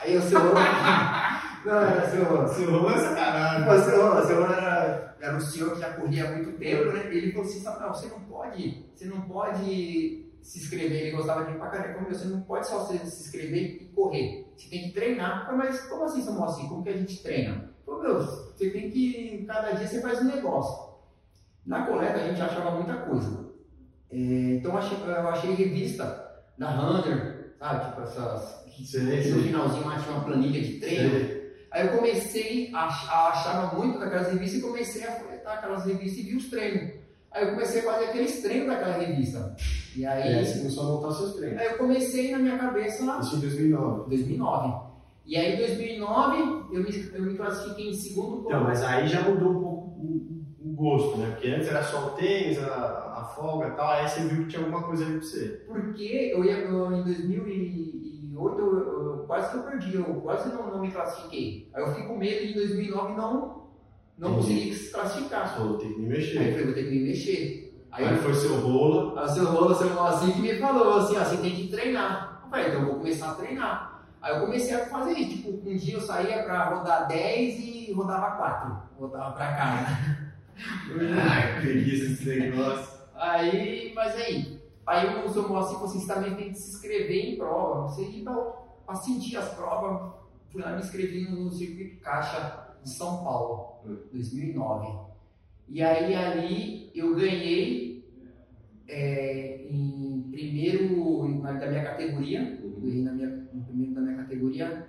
[0.00, 0.54] Aí o seu Rola.
[1.64, 2.48] não, era seu Rola.
[2.48, 3.68] Seu Rola é sacanagem.
[3.68, 6.58] O seu Rola, o seu Rola era, era um senhor que já corria há muito
[6.58, 7.06] tempo, né?
[7.14, 11.02] Ele falou assim: você não pode, você não pode se inscrever.
[11.02, 12.08] Ele gostava de ir pra caramba.
[12.08, 14.52] Você não pode só se inscrever e correr.
[14.56, 15.56] Você tem que treinar.
[15.56, 16.46] Mas como assim, Samuel?
[16.46, 17.70] Assim, como que a gente treina?
[17.84, 19.44] Falei, meu, você tem que.
[19.46, 20.96] Cada dia você faz um negócio.
[21.64, 23.45] Na coleta a gente achava muita coisa.
[24.10, 24.16] É,
[24.56, 27.90] então eu achei, eu achei revista da Hunter, sabe?
[27.90, 28.64] Tipo essas.
[28.70, 31.36] que Sei, No finalzinho lá tinha uma planilha de treino.
[31.72, 36.18] Aí eu comecei a, a achar muito daquelas revistas e comecei a coletar aquelas revistas
[36.20, 36.94] e vi os treinos.
[37.32, 39.54] Aí eu comecei a fazer aqueles treinos daquela revista.
[39.94, 41.58] E E aí, você começou a montar seus treinos.
[41.58, 44.08] aí eu comecei na minha cabeça lá Isso em 2009.
[44.08, 44.86] 2009.
[45.26, 46.38] E aí, em 2009,
[46.72, 49.60] eu me, eu me classifiquei em segundo Então, mas aí já mudou um
[50.76, 51.30] gosto, né?
[51.30, 54.48] Porque antes era só o tênis, a, a folga e tal, aí você viu que
[54.50, 55.64] tinha alguma coisa ali pra você.
[55.66, 60.70] Porque eu ia eu, em 2008, eu, eu- quase que eu perdi, eu quase não,
[60.70, 61.68] não me classifiquei.
[61.74, 63.66] Aí eu fiquei com medo de em 2009 não,
[64.18, 64.46] não Entendi.
[64.46, 65.48] conseguir se classificar.
[65.56, 66.34] Só vou ter que me Aí eu mexer.
[66.50, 67.86] falei, vou ter que me mexer.
[67.90, 69.22] Aí, Aí foi seu rola.
[69.22, 72.42] aí seu Rolo, seu Moacir, que me falou assim, ó, você tem que treinar.
[72.44, 74.02] Eu falei, então eu vou começar a treinar.
[74.20, 77.92] Aí eu comecei a fazer isso, tipo, um dia eu saía pra rodar 10 e
[77.92, 78.76] rodava 4.
[78.98, 80.25] Voltava pra casa.
[80.58, 82.96] Ai, preguiça esse negócio.
[83.14, 87.32] Aí, mas aí, aí o seu Moacir falou assim, você também tem que se inscrever
[87.32, 90.12] em prova, você ir pra, pra sentir as provas.
[90.50, 93.98] Fui lá me inscrevi no Circuito Caixa de São Paulo, Hum.
[94.12, 95.06] 2009.
[95.68, 98.04] E aí ali eu ganhei
[98.88, 104.86] é, em primeiro na, da minha categoria, ganhei na minha, no primeiro da minha categoria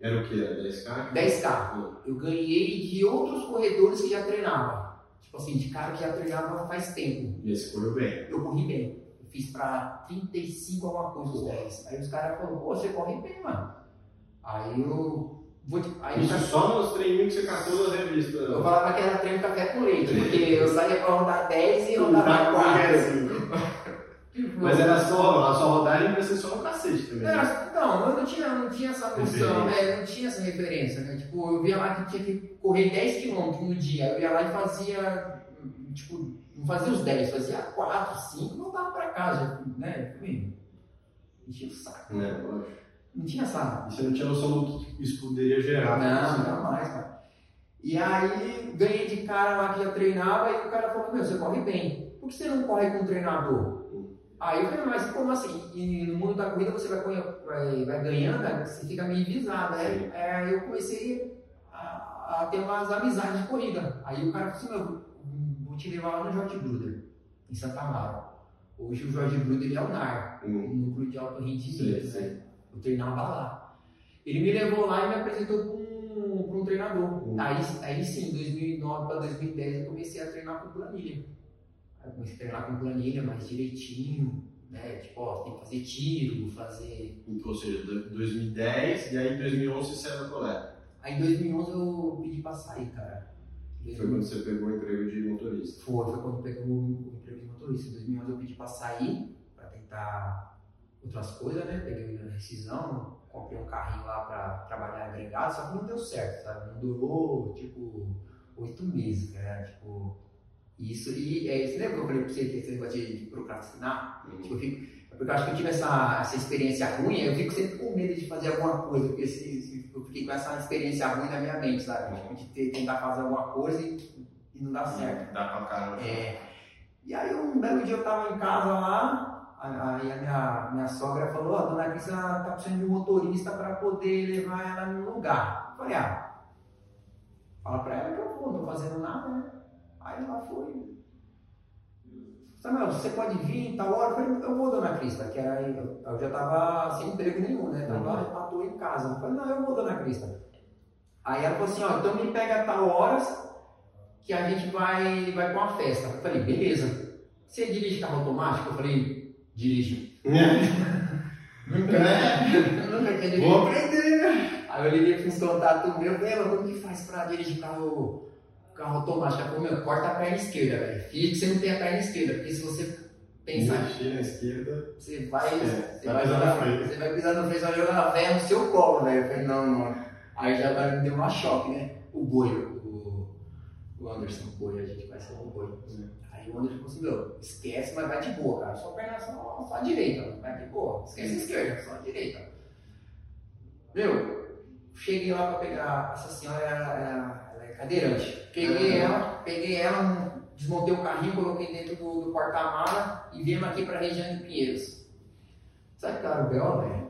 [0.00, 0.42] Era o que?
[0.42, 1.12] Era 10K?
[1.12, 1.96] 10K.
[2.06, 4.87] Eu ganhei de outros corredores que já treinavam.
[5.20, 7.38] Tipo assim, de cara que já treinava faz tempo.
[7.44, 8.26] E esse correu bem.
[8.30, 9.02] Eu corri bem.
[9.20, 11.86] Eu fiz pra 35 alguma coisa os 10.
[11.88, 13.74] Aí os caras falaram, pô, você corre bem, mano.
[14.42, 15.34] Aí eu.
[15.66, 15.90] Vou te...
[16.00, 18.38] Aí Isso eu, só nos treininhos que você catou na revista.
[18.38, 21.96] eu falava que era treino café com leite, porque eu saía pra rodar 10 e
[21.96, 23.37] rodava Tá 4.
[24.60, 27.24] Mas era só, a sua rodagem vai ser só no cacete também.
[27.24, 27.32] né?
[27.32, 31.16] Era, não, eu não tinha, não tinha essa noção, é, não tinha essa referência, né?
[31.16, 34.42] Tipo, eu via lá que tinha que correr 10 km no dia, eu ia lá
[34.42, 35.42] e fazia,
[35.94, 40.16] tipo, não fazia os 10, fazia 4, 5, não dava pra casa, né?
[41.46, 42.14] Enchia o saco.
[42.14, 42.70] Né, lógico.
[43.14, 43.86] Não tinha essa.
[43.90, 45.98] E você não tinha noção do que isso poderia gerar.
[45.98, 47.18] Não, jamais, cara.
[47.82, 51.38] E aí ganhei de cara lá que já treinava e o cara falou, meu, você
[51.38, 52.12] corre bem.
[52.20, 53.87] Por que você não corre com um treinador?
[54.40, 55.70] Aí eu falei, mas como assim?
[55.74, 57.00] E no mundo da corrida você vai,
[57.44, 58.64] vai, vai ganhando, né?
[58.64, 59.74] você fica meio visado.
[59.74, 60.10] Sim.
[60.12, 64.00] Aí, aí eu comecei a, a ter umas amizades de corrida.
[64.04, 65.04] Aí o cara falou assim, meu,
[65.64, 67.04] vou te levar lá no Jorge Bruder,
[67.50, 68.28] em Santa Amaro.
[68.78, 70.64] Hoje o Jorge Bruder é o NAR, Hum.
[70.66, 72.42] o núcleo de alto rendimento, Sim, né?
[72.72, 73.78] Eu treinava lá.
[74.24, 77.28] Ele me levou lá e me apresentou para um, um treinador.
[77.28, 77.36] Hum.
[77.40, 81.24] Aí, aí sim, 2009 para 2010 eu comecei a treinar com planilha.
[82.04, 84.96] A treinar com planilha mais direitinho, né?
[84.96, 87.22] Tipo, ó, tem que fazer tiro, fazer.
[87.44, 90.76] Ou seja, do- 2010 e aí em 2011 você saiu da coleta.
[91.02, 93.34] Aí em 2011 eu pedi pra sair, cara.
[93.96, 95.82] Foi quando você pegou o emprego de motorista.
[95.82, 97.88] Foi, foi quando pegou o emprego de motorista.
[97.88, 100.60] Em 2011 eu pedi pra sair, pra tentar
[101.02, 101.78] outras coisas, né?
[101.84, 106.44] Peguei a rescisão, comprei um carrinho lá pra trabalhar agregado, só que não deu certo,
[106.44, 106.72] sabe?
[106.74, 108.14] Não durou, tipo,
[108.56, 109.66] oito meses, cara.
[109.66, 110.16] Tipo,
[110.78, 111.10] isso.
[111.10, 114.24] E é, você lembra que eu falei pra você que esse negócio de procrastinar?
[114.30, 117.34] Tipo, eu fico, é porque eu acho que eu tive essa, essa experiência ruim, eu
[117.34, 121.08] fico sempre com medo de fazer alguma coisa, porque se, eu fiquei com essa experiência
[121.08, 122.14] ruim na minha mente, sabe?
[122.20, 123.96] Tipo, de ter- tentar fazer alguma coisa e,
[124.54, 125.32] e não dá certo.
[125.32, 126.00] Dá pra caramba.
[126.02, 126.40] É,
[127.04, 130.86] e aí um belo dia eu tava em casa lá, a- aí a minha, minha
[130.86, 135.10] sogra falou, ó, dona Cris tá precisando de um motorista para poder levar ela no
[135.14, 135.70] lugar.
[135.72, 136.34] Eu falei, ah,
[137.64, 139.44] fala pra ela que eu vou, não tô fazendo nada, né?
[140.18, 140.98] Aí ela foi.
[142.58, 144.10] Samuel, você pode vir em tal hora?
[144.10, 147.68] Eu falei, eu vou, dona Crista, que era, eu, eu já tava sem emprego nenhum,
[147.68, 147.86] né?
[147.86, 149.14] Tava à toa em casa.
[149.14, 150.42] Eu falei, não, eu vou, dona Crista.
[151.24, 153.48] Aí ela falou assim, ó, então me pega a tal horas
[154.24, 156.08] que a gente vai, vai pra uma festa.
[156.08, 157.16] Eu falei, beleza.
[157.46, 158.70] Você dirige carro automático?
[158.70, 160.08] Eu falei, dirijo.
[161.68, 161.98] Nunca,
[162.90, 163.46] nunca tinha dirigido.
[163.46, 164.66] Vou aprender.
[164.70, 168.27] Aí eu liguei para uns contatos meus, velho, como que faz pra dirigir carro,
[168.78, 169.40] carro automático?
[169.42, 171.02] Ela falou, meu, corta a perna esquerda, velho.
[171.04, 172.98] Finge que você não tem a perna esquerda, porque se você
[173.44, 174.94] pensar, Mexer na esquerda.
[174.98, 176.88] você vai, É, você vai vai pisar jogar, na frente.
[176.88, 179.20] você vai pisar no freio, você vai jogar a véia no seu colo, velho.
[179.22, 180.04] Eu falei, não, não.
[180.36, 181.96] Aí já vai me deu uma choque, né?
[182.12, 183.28] O boi, o,
[184.00, 185.78] o Anderson, o boi, a gente conhece como boi.
[186.32, 188.76] Aí o Anderson falou assim, meu, esquece, mas vai de boa, cara.
[188.76, 191.04] Só perna só, só a direita, vai de boa.
[191.04, 192.40] Esquece a esquerda, só a direita.
[193.94, 194.46] Meu,
[194.94, 196.12] cheguei lá pra pegar.
[196.14, 198.47] Essa senhora era, era- ela é cadeirante.
[198.66, 203.84] Peguei ela, peguei ela, desmontei o carrinho, coloquei dentro do, do porta-mala e viemos aqui
[203.86, 205.06] pra região de Pinheiros.
[205.96, 207.08] Sabe o que era o B.O., velho?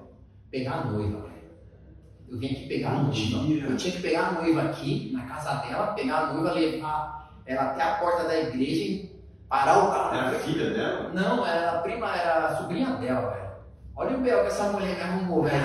[0.51, 1.29] Pegar a noiva, velho.
[2.29, 3.67] Eu vim aqui pegar a noiva.
[3.71, 7.63] Eu tinha que pegar a noiva aqui, na casa dela, pegar a noiva, levar ela
[7.63, 10.15] até a porta da igreja e parar o carro.
[10.15, 11.11] Era a filha dela?
[11.15, 13.49] Não, era a prima, era a sobrinha dela, velho.
[13.97, 15.65] Olha o Bel que essa mulher me arrumou, velho.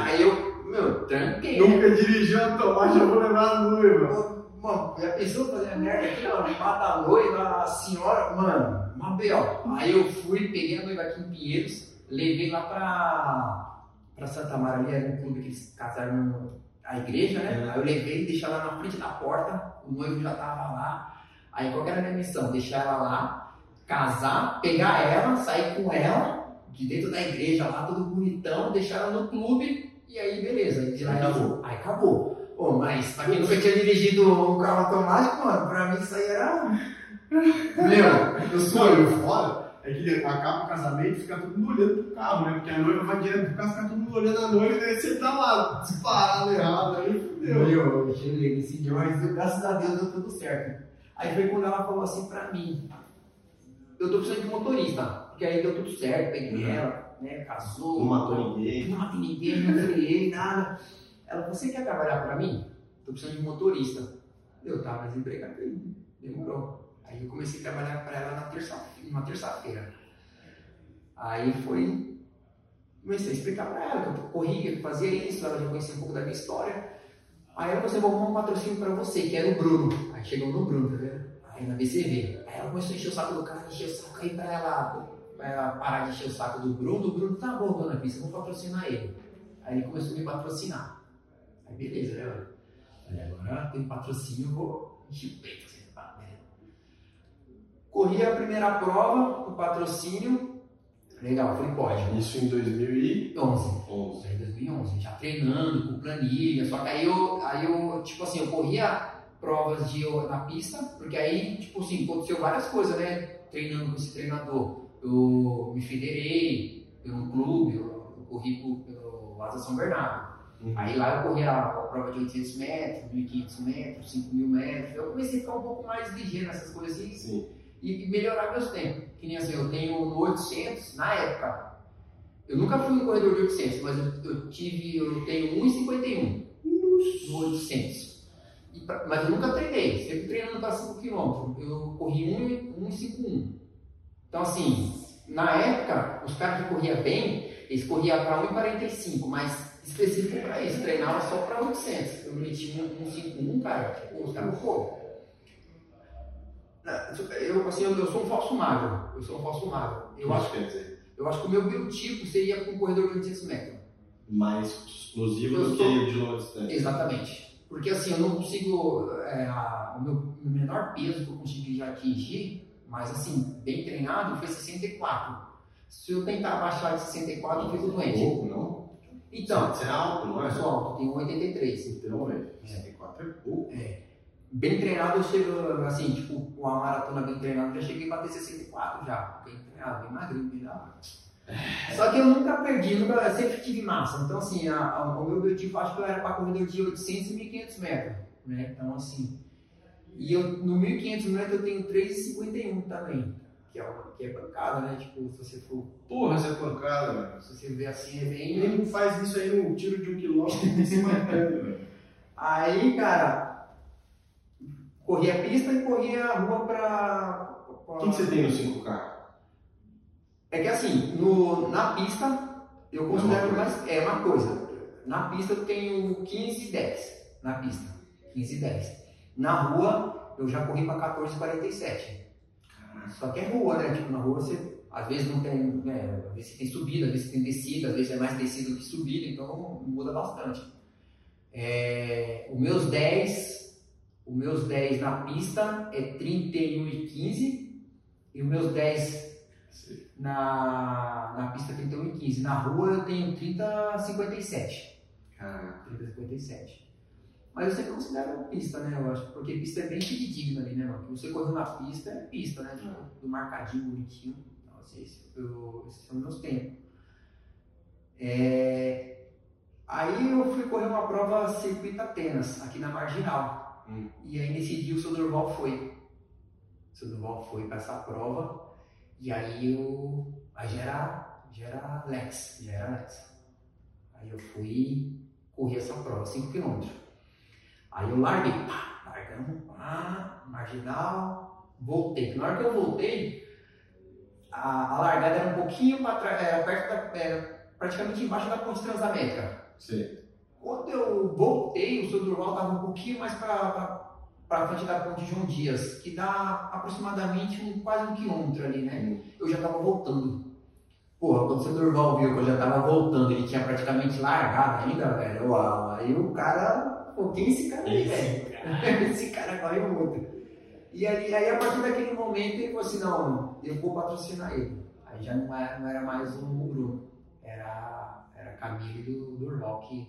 [0.00, 1.60] Aí eu, meu, tranquei.
[1.60, 1.66] né?
[1.66, 4.39] Nunca dirigiu automático, eu vou levar a noiva.
[4.62, 9.16] Mano, já pensou fazer a merda aqui, ó, mata a noiva, a senhora, mano, uma
[9.16, 9.74] B.O.
[9.74, 13.84] Aí eu fui, peguei a noiva aqui em Pinheiros, levei lá pra,
[14.16, 17.70] pra Santa Maria, ali, era um clube que eles casaram no, a igreja, né?
[17.72, 21.22] Aí eu levei, deixei ela na frente da porta, o noivo já tava lá.
[21.52, 22.52] Aí qual que era a minha missão?
[22.52, 23.54] Deixar ela lá,
[23.86, 29.22] casar, pegar ela, sair com ela, de dentro da igreja lá, todo bonitão, deixar ela
[29.22, 31.60] no clube, e aí beleza, de lá acabou.
[31.64, 32.39] Aí acabou.
[32.60, 36.24] Pô, mas pra quem nunca tinha dirigido um carro automático, mano, pra mim isso aí
[36.24, 36.78] era.
[37.30, 37.40] Meu,
[38.52, 39.06] eu sou eu.
[39.08, 42.52] o foda é que acaba o casamento e fica todo mundo olhando pro carro, né?
[42.58, 45.00] Porque a noiva vai direto pro carro, fica todo mundo olhando a noiva e aí
[45.00, 47.66] você tá lá, disparado errado, aí fudeu.
[47.66, 50.82] Meu, eu cheguei nesse dia, mas graças a Deus deu tudo certo.
[51.16, 52.90] Aí foi quando ela falou assim pra mim:
[53.98, 56.70] Eu tô precisando de motorista, porque aí deu tudo certo, peguei Uhum.
[56.74, 58.00] ela, né, casou.
[58.00, 58.90] Não matou ninguém.
[58.90, 60.78] Não matei ninguém, não freiei, nada.
[61.30, 62.66] Ela Você quer trabalhar pra mim?
[63.06, 64.18] Tô precisando de motorista.
[64.64, 66.94] Eu tava desempregado ainda, demorou.
[67.04, 69.92] Aí eu comecei a trabalhar pra ela na terça- numa terça-feira.
[71.16, 72.18] Aí foi.
[73.02, 75.98] Comecei a explicar pra ela que eu corria, que fazia isso, ela já conhecia um
[75.98, 76.92] pouco da minha história.
[77.56, 79.88] Aí ela falou assim, vou arrumar um patrocínio pra você, que era o Bruno.
[80.14, 81.30] Aí chegou no Bruno, tá vendo?
[81.54, 82.44] Aí na BCV.
[82.46, 85.10] Aí ela começou a encher o saco do cara, encher o saco aí pra ela,
[85.36, 87.06] pra ela parar de encher o saco do Bruno.
[87.08, 89.16] O Bruno, tá bom, dona Pista, vou patrocinar ele.
[89.64, 90.99] Aí ele começou a me patrocinar.
[91.70, 92.50] Aí beleza,
[93.08, 95.66] né, agora tem patrocínio, eu vou encher o peito.
[95.66, 95.84] assim,
[96.18, 96.36] né?
[97.90, 100.60] Corri a primeira prova, o patrocínio.
[101.22, 102.18] Legal, falei, pode.
[102.18, 103.90] Isso em 2011.
[103.90, 104.28] 11.
[104.28, 108.50] Aí, 2011, já treinando com planilha, só que aí eu, aí eu tipo assim, eu
[108.50, 113.20] corria provas de, na pista, porque aí, tipo assim, aconteceu várias coisas, né?
[113.50, 114.86] Treinando com esse treinador.
[115.02, 120.29] Eu me federei pelo clube, eu, eu corri pelo Asa São Bernardo.
[120.62, 120.74] Uhum.
[120.76, 124.94] Aí lá eu corria a, prova de 800 metros, 1500 metros, 5000 metros.
[124.96, 127.48] Eu comecei a ficar um pouco mais ligeiro nessas coisas assim, Sim.
[127.82, 129.04] e, e melhorar meus tempos.
[129.18, 131.76] Que nem assim, eu tenho no 800, na época,
[132.48, 137.38] eu nunca fui um corredor de 800, mas eu, eu tive, eu tenho 1,51 no
[137.38, 138.28] 800.
[138.74, 141.60] E pra- mas eu nunca treinei, sempre treinando para 5 km.
[141.60, 143.54] Eu corri 1 1,51.
[144.28, 144.92] Então assim,
[145.28, 150.82] na época, os caras que corriam bem, eles corriam para 1,45, mas específico para isso,
[150.82, 152.26] treinava só para 800.
[152.26, 154.98] Eu meti 1,51, cara, pô, os caras, pô,
[157.40, 159.10] eu, assim, eu, eu sou um falso magro.
[159.16, 160.02] Eu sou um falso magro.
[160.18, 163.18] Eu acho, quer dizer, eu acho que o meu biotipo seria para um corredor de
[163.18, 163.74] 800 metros.
[164.28, 166.72] mais explosivo Eu do que o de longa distância.
[166.74, 167.50] Exatamente.
[167.68, 169.10] Porque assim, eu não consigo.
[169.24, 173.84] é, a- o meu, meu menor peso que eu consegui já atingir, mas assim, bem
[173.84, 175.50] treinado, foi 64.
[175.88, 178.18] Se eu tentar baixar de 64, eu fico doente.
[178.18, 178.79] Pouco, não?
[179.32, 180.50] Então, Você é alto, não eu é?
[180.50, 182.04] sou alto, tenho 1,83.
[182.04, 183.72] Então, velho, 64 é pouco.
[184.52, 188.32] Bem treinado, eu chego, assim, tipo, com a maratona bem treinada, já cheguei a bater
[188.32, 189.42] 64 já.
[189.44, 190.94] Bem treinado, bem magrinho, bem da hora.
[191.94, 194.24] Só que eu nunca perdi, nunca, eu sempre tive massa.
[194.24, 197.30] Então, assim, a- a- o meu objetivo, acho que eu era para corredor de 800
[197.30, 198.16] e 1500 metros,
[198.46, 198.72] né?
[198.76, 199.38] Então, assim,
[200.16, 203.34] e eu, no 1500 metros eu tenho 3,51 também,
[203.72, 204.96] que é, uma, que é bancada, né?
[204.98, 207.42] Tipo, se você for, Porra, essa pancada, velho.
[207.42, 208.58] se você ver assim, é bem...
[208.58, 211.80] Ele não faz isso aí num tiro de um quilômetro e se matando, velho.
[212.36, 213.68] Aí, cara,
[215.04, 217.56] corria a pista e corria a rua pra.
[217.86, 219.10] pra- O que, que você tem no 5K?
[220.52, 222.48] É que assim, no, na pista,
[222.92, 223.86] eu considero uma mais.
[223.88, 224.68] É uma coisa.
[225.06, 227.22] Na pista eu tenho 15 e 10.
[227.42, 227.94] Na pista.
[228.34, 228.96] 15 e 10.
[229.36, 232.29] Na rua, eu já corri pra 14,47.
[233.10, 233.94] Só que é rua, né?
[233.94, 237.30] Tipo, na rua você às vezes não tem, né, às vezes tem subida, às vezes
[237.30, 240.60] tem descida, às vezes é mais descida do que subida, então muda bastante.
[241.52, 243.80] É, os meus 10,
[244.26, 247.82] os meus 10 na pista é 31 e 15
[248.34, 249.30] e os meus 10
[250.18, 252.42] na, na pista 31 e 15.
[252.42, 255.02] Na rua eu tenho 30 57.
[255.36, 255.90] Caraca.
[255.96, 256.89] 30 57.
[257.60, 258.98] Mas eu sempre considero pista, né?
[258.98, 261.06] Eu acho, porque pista é bem digna ali, né, mano?
[261.10, 262.74] Você correu na pista, é pista, né?
[262.74, 264.42] Tipo, do marcadinho, bonitinho.
[264.64, 266.78] Então, assim, esse, eu, esses são meus tempos.
[268.18, 269.26] É,
[269.86, 273.84] aí eu fui correr uma prova circuito Atenas, aqui na Marginal.
[273.90, 274.08] Hum.
[274.24, 275.92] E aí nesse dia o seu Durval foi.
[276.94, 278.74] O seu Durval foi para essa prova.
[279.20, 280.32] E aí eu.
[280.54, 283.34] Aí já era, já era Lex, já era Lex.
[284.14, 285.20] Aí eu fui
[285.54, 287.09] correr essa prova, 5 km.
[287.92, 292.34] Aí eu larguei, pá, largamos, pá, marginal, voltei.
[292.34, 293.48] Na hora que eu voltei,
[294.50, 298.58] a, a largada era um pouquinho para trás, era perto da, era praticamente embaixo da
[298.58, 299.64] ponte transamérica.
[299.78, 300.18] Sim.
[300.60, 305.46] Quando eu voltei, o seu Durval estava um pouquinho mais para frente da ponte João
[305.46, 309.22] Dias, que dá aproximadamente um, quase um quilômetro ali, né?
[309.38, 310.50] Eu já estava voltando.
[311.18, 314.84] Porra, quando o seu Durval viu que eu já estava voltando, ele tinha praticamente largado
[314.84, 315.50] ainda, velho.
[315.50, 316.89] Uau, aí o cara,
[317.20, 319.10] pô, quem é esse cara aí, velho?
[319.10, 320.40] esse cara corre muito.
[320.92, 324.80] E aí, aí, a partir daquele momento, ele falou assim: não, eu vou patrocinar ele.
[325.06, 327.10] Aí já não era, não era mais um Bruno,
[327.42, 330.08] era, era a Camille do, do Durval que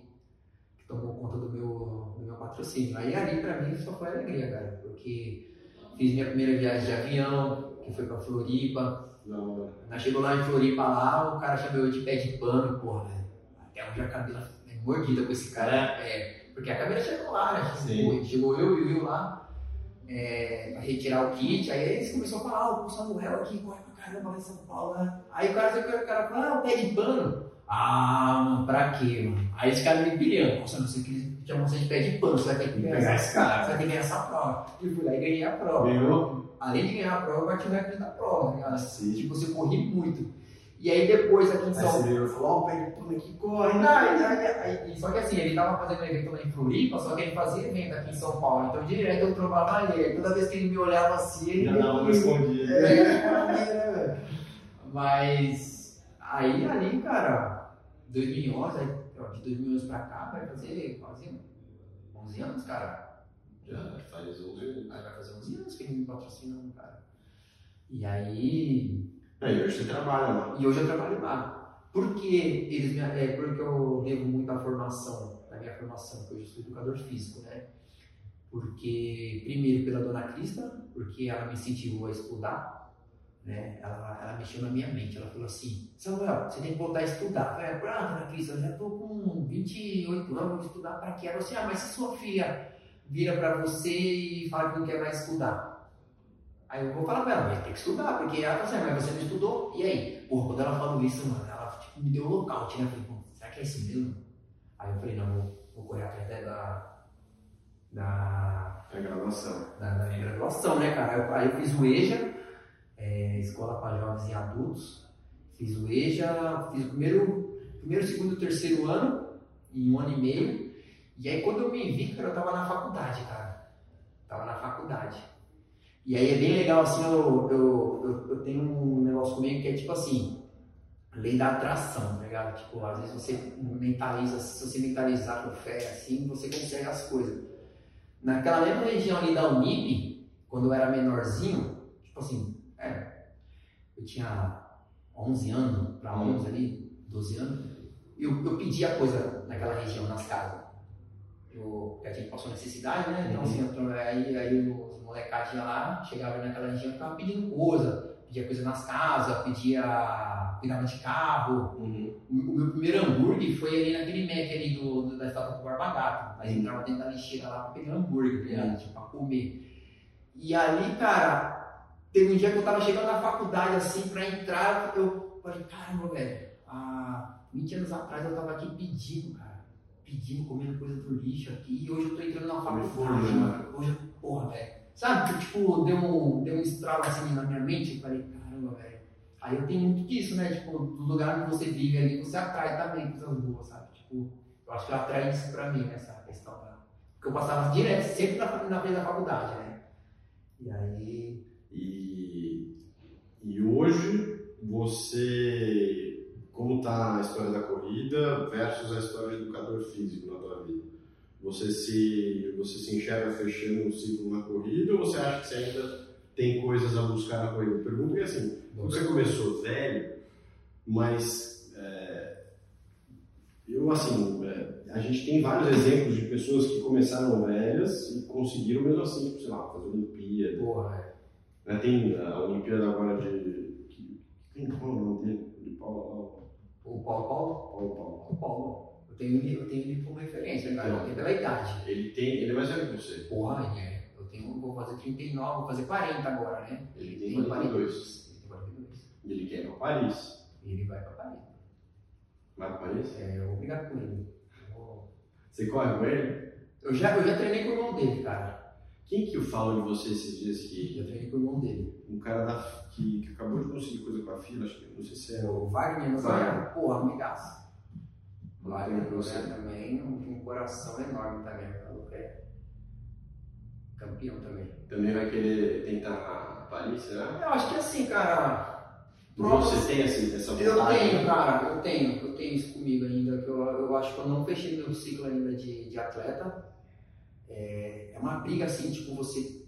[0.88, 2.98] tomou conta do meu, do meu patrocínio.
[2.98, 5.56] Aí ali pra mim só foi alegria, cara, porque
[5.98, 9.10] fiz minha primeira viagem de avião, que foi pra Floripa.
[9.26, 13.06] Nós chegou lá em Floripa lá, o cara chamou eu de pé de pano, porra,
[13.06, 13.26] velho.
[13.70, 16.00] Até hoje a cabela é mordida com esse cara.
[16.02, 17.74] É, porque a cabela chegou lá, né?
[17.88, 19.50] Chegou, chegou eu e o Will lá
[20.08, 23.80] é, pra retirar o kit, aí eles começaram a falar, ah, o Samuel aqui corre
[23.82, 25.20] pra caramba lá em São Paulo, né?
[25.32, 27.52] Aí o cara, o cara falou, ah, o pé de pano.
[27.68, 29.50] Ah, mano, pra quê, mano?
[29.58, 32.18] Aí esse cara me pilhando, nossa, não sei o que tinha moça de pé de
[32.18, 33.64] pano, você vai ter que Pegar esse cara.
[33.64, 34.66] Você vai ter que ganhar essa prova.
[34.82, 35.86] E fui lá e ganhei a prova.
[35.88, 36.56] Ganhou?
[36.60, 38.80] Além de ganhar a prova, eu bati o recorde da prova, tá ligado?
[38.80, 39.14] Sim.
[39.14, 40.34] Tipo, você corri muito.
[40.84, 42.92] E aí depois aqui em Aí São você virou e falou, ó, o pé de
[42.96, 43.74] pano aqui corre.
[43.80, 47.16] não, aí- aí- aí- só que assim, ele tava fazendo evento lá em Floripa, só
[47.16, 48.70] que ele fazia evento aqui em São Paulo.
[48.70, 50.16] Então direto eu trovava ele.
[50.16, 52.64] Toda vez que ele me olhava assim, ele Já me não respondi.
[52.64, 53.04] É,
[53.48, 54.22] né, velho?
[54.92, 57.76] Mas aí ali, cara,
[58.10, 58.88] 2011, aí,
[59.20, 61.30] ó, de 2011 pra cá, vai fazer quase
[62.16, 63.24] 11 anos, cara.
[63.68, 63.78] Já
[64.10, 64.92] faz 11 anos.
[64.92, 67.04] Aí vai fazer 11 anos que ele me patrocinando, cara.
[67.90, 69.10] E aí,
[69.42, 70.56] Aí hoje você trabalha lá.
[70.60, 71.62] E hoje eu trabalho lá.
[71.92, 76.36] Por que eles me, é, porque eu devo muito à formação, da minha formação, que
[76.36, 77.66] hoje eu sou educador físico, né?
[78.50, 82.96] Porque, primeiro, pela dona Crista, porque ela me incentivou a estudar,
[83.44, 83.80] né?
[83.82, 87.04] Ela, ela mexeu na minha mente, ela falou assim, Samuel, você tem que voltar a
[87.04, 87.74] estudar.
[87.74, 91.28] Eu falei, ah, dona Crista, eu já tô com 28 anos, vou estudar para quê?
[91.28, 92.72] Ela falou assim, ah, mas se sua filha
[93.10, 95.71] vira para você e fala que não quer mais estudar,
[96.72, 99.04] Aí eu vou falar pra ela, vai ter que estudar, porque ela fala assim, mas
[99.04, 99.74] você não estudou?
[99.76, 100.26] E aí?
[100.30, 102.86] Porra, quando ela falou isso, mano, ela tipo, me deu um nocaute, né?
[102.86, 104.16] Eu falei, pô, será que é isso mesmo?
[104.80, 107.04] Aí eu falei, não, vou, vou correr atrás da,
[107.92, 109.68] da, da, graduação.
[109.82, 111.12] da, da minha graduação, né, cara?
[111.12, 112.34] Aí eu, aí eu fiz o EJA,
[112.96, 115.10] é, Escola para Jovens e Adultos,
[115.58, 119.28] fiz o EJA, fiz o primeiro, primeiro, segundo e terceiro ano,
[119.74, 120.74] em um ano e meio,
[121.18, 123.70] e aí quando eu me vi, cara, eu tava na faculdade, cara.
[124.30, 125.31] Tava na faculdade.
[126.06, 129.68] E aí é bem legal, assim, eu, eu, eu, eu tenho um negócio comigo que
[129.68, 130.42] é tipo assim,
[131.16, 132.58] lei da atração, tá ligado?
[132.58, 137.44] Tipo, às vezes você mentaliza, se você mentalizar com fé, assim, você consegue as coisas.
[138.22, 143.28] Naquela mesma região ali da Unip, quando eu era menorzinho, tipo assim, é,
[143.98, 144.68] eu tinha
[145.16, 147.72] 11 anos, pra 11 ali, 12 anos,
[148.18, 150.62] eu, eu pedia coisa naquela região, nas casas.
[151.52, 153.30] Eu, a gente passou necessidade, né?
[153.30, 158.10] Então, assim, eu, aí, aí os molecadinhos lá chegavam naquela região e ficavam pedindo coisa.
[158.28, 161.76] Pedia coisa nas casas, pedia cuidava de carro.
[161.80, 162.18] Uhum.
[162.30, 165.64] O, o meu primeiro hambúrguer foi ali naquele Mac ali do, do- da estátua do
[165.64, 166.42] Barba Gato.
[166.42, 168.80] Aí entrava dentro da lixeira lá pra pegar hambúrguer, tá ligado?
[168.80, 169.68] Tipo, pra comer.
[170.36, 171.84] E ali, cara,
[172.14, 176.08] teve um dia que eu tava chegando na faculdade, assim, pra entrar, eu falei, caramba,
[176.14, 179.66] velho, há 20 anos atrás eu tava aqui pedindo, cara.
[180.06, 183.78] Pedindo, comendo coisa do lixo aqui, e hoje eu tô entrando na faculdade, mano.
[183.78, 184.81] Hoje, porra, velho.
[184.96, 189.00] Sabe, tipo, deu um, deu um estralo assim na minha mente, eu falei, caramba, velho.
[189.42, 190.54] Aí eu tenho muito disso, né?
[190.54, 193.88] Tipo, do lugar onde você vive ali, você atrai também coisas boas, sabe?
[193.94, 194.30] Tipo,
[194.68, 196.62] eu acho que atrai isso pra mim, essa questão.
[197.22, 199.82] Porque eu passava direto, sempre na, frente da faculdade, né?
[200.60, 201.46] E aí.
[201.72, 202.76] E,
[203.44, 210.34] e hoje você, como está a história da corrida versus a história de educador físico
[210.34, 210.81] na tua vida?
[211.44, 215.56] Você se, você se enxerga fechando um ciclo na corrida ou você acha que você
[215.56, 217.84] ainda tem coisas a buscar na corrida?
[217.84, 220.20] Pergunta é assim, você começou velho,
[220.86, 222.44] mas é,
[223.68, 228.84] eu assim, é, a gente tem vários exemplos de pessoas que começaram velhas e conseguiram
[228.84, 230.58] mesmo assim, sei lá, fazer Olimpíada.
[230.58, 230.96] Porra,
[231.66, 231.72] é.
[231.74, 233.86] Né, Tem a Olimpíada agora de.
[233.90, 234.20] que-
[234.54, 235.48] Quem qual é o nome dele?
[235.64, 236.50] De Paulo.
[236.84, 237.54] O Paulo Paulo?
[237.72, 238.28] Paulo, Paulo.
[238.32, 238.91] O Paulo.
[239.22, 240.90] Eu tenho ele, eu tenho ele como referência, cara.
[240.90, 241.90] Eu tenho pela idade.
[241.90, 242.38] Ele tem.
[242.38, 243.20] Ele é mais velho que você.
[243.26, 244.10] Porra, é.
[244.18, 246.88] Eu tenho, vou fazer 39, vou fazer 40 agora, né?
[246.96, 248.28] Ele tem 42.
[248.28, 249.10] Ele tem 42.
[249.24, 250.48] E ele quer ir pra Paris.
[250.64, 251.40] E ele vai pra Paris.
[252.58, 253.20] Vai pra Paris?
[253.20, 254.28] É, eu vou brigar com ele.
[254.70, 255.14] Eu vou-
[255.52, 256.52] Você corre com ele?
[256.82, 258.60] Eu já, eu já treinei com o irmão dele, cara.
[259.06, 260.58] Quem que fala de você esses dias
[260.96, 261.10] Já que.
[261.10, 262.04] treinei com o irmão dele.
[262.10, 265.04] Um cara da, que, que acabou de conseguir coisa com a fila, acho que não
[265.04, 265.50] sei se é.
[265.50, 267.61] O Wagner Noronha, porra, amigaço.
[268.64, 269.38] Wagner Você.
[269.40, 271.66] Noronha também, um, um coração enorme também.
[272.12, 272.42] É
[273.98, 274.66] campeão também.
[274.90, 277.40] Também vai querer tentar a Paris, será?
[277.42, 278.70] Eu acho que assim, cara.
[279.38, 281.00] Você tem essa, essa Eu vontade?
[281.00, 284.28] tenho, cara, eu tenho, eu tenho isso comigo ainda, que eu, eu acho que eu
[284.28, 286.66] não fechei meu ciclo ainda de, de atleta.
[287.50, 289.66] É, é uma briga assim, tipo, você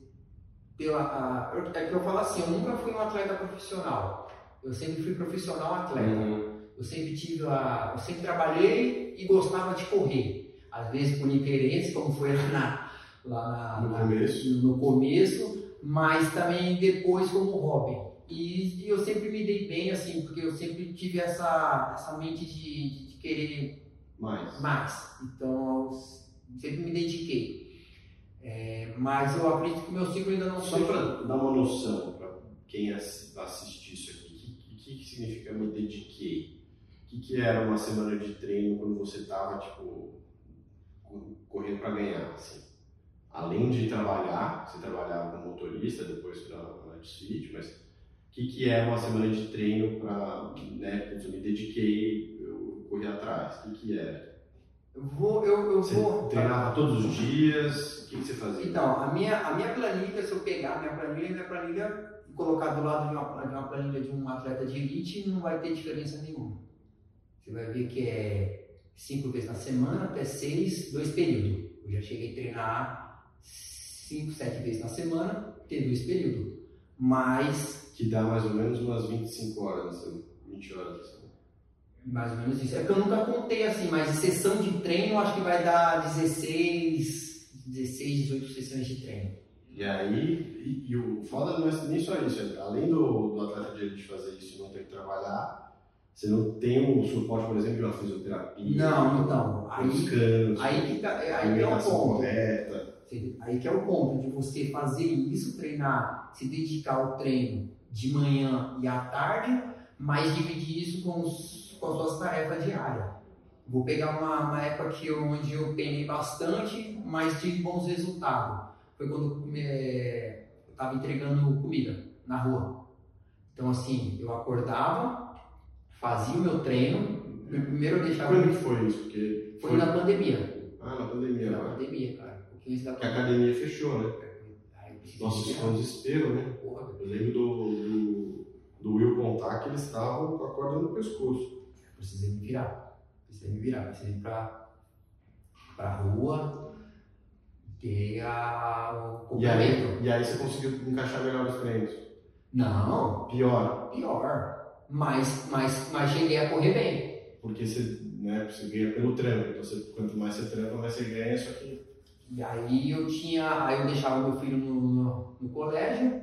[0.77, 1.01] pela.
[1.01, 4.29] A, eu- é que eu falo assim, eu nunca fui um atleta profissional.
[4.61, 6.07] Eu sempre fui profissional atleta.
[6.09, 6.52] Uhum.
[6.77, 7.91] Eu sempre tive a.
[7.95, 10.59] Eu sempre trabalhei e gostava de correr.
[10.71, 12.91] Às vezes por interesse, como foi lá na.
[13.25, 14.49] Lá na- No na- começo.
[14.61, 18.11] no começo, mas também depois como hobby.
[18.29, 22.45] E, e eu sempre me dei bem, assim, porque eu sempre tive essa, essa mente
[22.45, 23.87] de, de querer
[24.19, 24.59] Mais.
[24.61, 25.09] mais.
[25.23, 27.63] Então, eu sempre me dediquei.
[28.41, 30.85] É, mas eu acredito que o meu ciclo ainda não Só foi.
[30.87, 35.71] para dar uma noção para quem ass- assistir isso aqui, o que, que significa me
[35.71, 36.61] dediquei?
[37.13, 40.19] O que, que era uma semana de treino quando você estava tipo
[41.03, 42.31] co- correndo para ganhar?
[42.33, 42.63] Assim?
[43.29, 48.67] Além de trabalhar, você trabalhava como motorista, depois para a Fit, mas o que, que
[48.67, 53.77] é uma semana de treino para, né, eu me dediquei, eu corri atrás, o que,
[53.79, 54.41] que era?
[54.95, 55.45] Eu vou.
[55.45, 58.65] Eu, eu Você vou treinava todos os dias, o que, que você fazia?
[58.65, 62.33] Então, a minha, a minha planilha, se eu pegar a minha planilha, minha planilha e
[62.33, 65.59] colocar do lado de uma, de uma planilha de um atleta de elite, não vai
[65.61, 66.72] ter diferença nenhuma.
[67.43, 71.71] Você vai ver que é cinco vezes na semana, até seis, dois períodos.
[71.83, 76.53] Eu já cheguei a treinar cinco, sete vezes na semana, ter dois períodos.
[76.97, 81.01] Mas, Que dá mais ou menos umas 25 horas, assim, 20 horas.
[81.01, 81.29] Assim.
[82.05, 82.75] mais ou menos isso.
[82.75, 87.51] É que eu nunca contei assim, mas sessão de treino acho que vai dar 16,
[87.67, 89.31] 16, 18 sessões de treino.
[89.69, 93.41] E aí, e, e o foda não é nem só isso, é, além do, do
[93.41, 95.62] atleta de fazer isso e não ter que trabalhar,
[96.13, 100.81] você não tem o suporte, por exemplo, de uma fisioterapia, Não, então, aí, descanso, aí
[100.95, 102.13] que, tá, é- aí que é o ponto.
[102.15, 102.93] correta.
[103.41, 108.11] Aí que é o ponto de você fazer isso, treinar, se dedicar ao treino de
[108.11, 109.63] manhã e à tarde,
[109.99, 113.05] mas dividir isso com, os, com as suas tarefas diárias.
[113.67, 118.69] Vou pegar uma, uma época que eu, onde eu treinei bastante, mas tive bons resultados.
[118.97, 122.85] Foi quando é, eu estava entregando comida na rua.
[123.53, 125.22] Então, assim, eu acordava,
[125.99, 127.21] fazia o meu treino.
[127.49, 128.33] Primeiro eu deixava.
[128.33, 128.99] Quando que foi isso?
[129.03, 130.73] Porque Foi na pandemia.
[130.81, 131.73] Ah, na pandemia Na agora.
[131.75, 132.43] pandemia, cara.
[132.47, 134.05] Um pouquinho antes da Porque a academia fechou, né?
[134.05, 136.53] Eu precisei Nossa, isso foi um desespero, né?
[136.61, 138.45] Porra, Eu lembro do, do,
[138.81, 141.63] do Will contar que eles estavam com a corda no pescoço.
[141.95, 142.97] precisei me virar.
[143.27, 143.83] Precisei me virar.
[143.85, 144.69] Precisei ir pra,
[145.77, 146.73] pra rua,
[147.79, 151.91] ter a, o E aí, e aí você conseguiu encaixar melhor os treinos.
[152.53, 154.62] Não, Pior, pior.
[154.89, 157.13] Mas, mas, mas cheguei a correr bem.
[157.41, 159.49] porque você, né, você ganha pelo trampo.
[159.49, 161.81] Então, você, quanto mais você trampa, mais você ganha, só que
[162.31, 163.65] E aí eu tinha.
[163.65, 166.21] Aí eu deixava meu filho no, no, no colégio,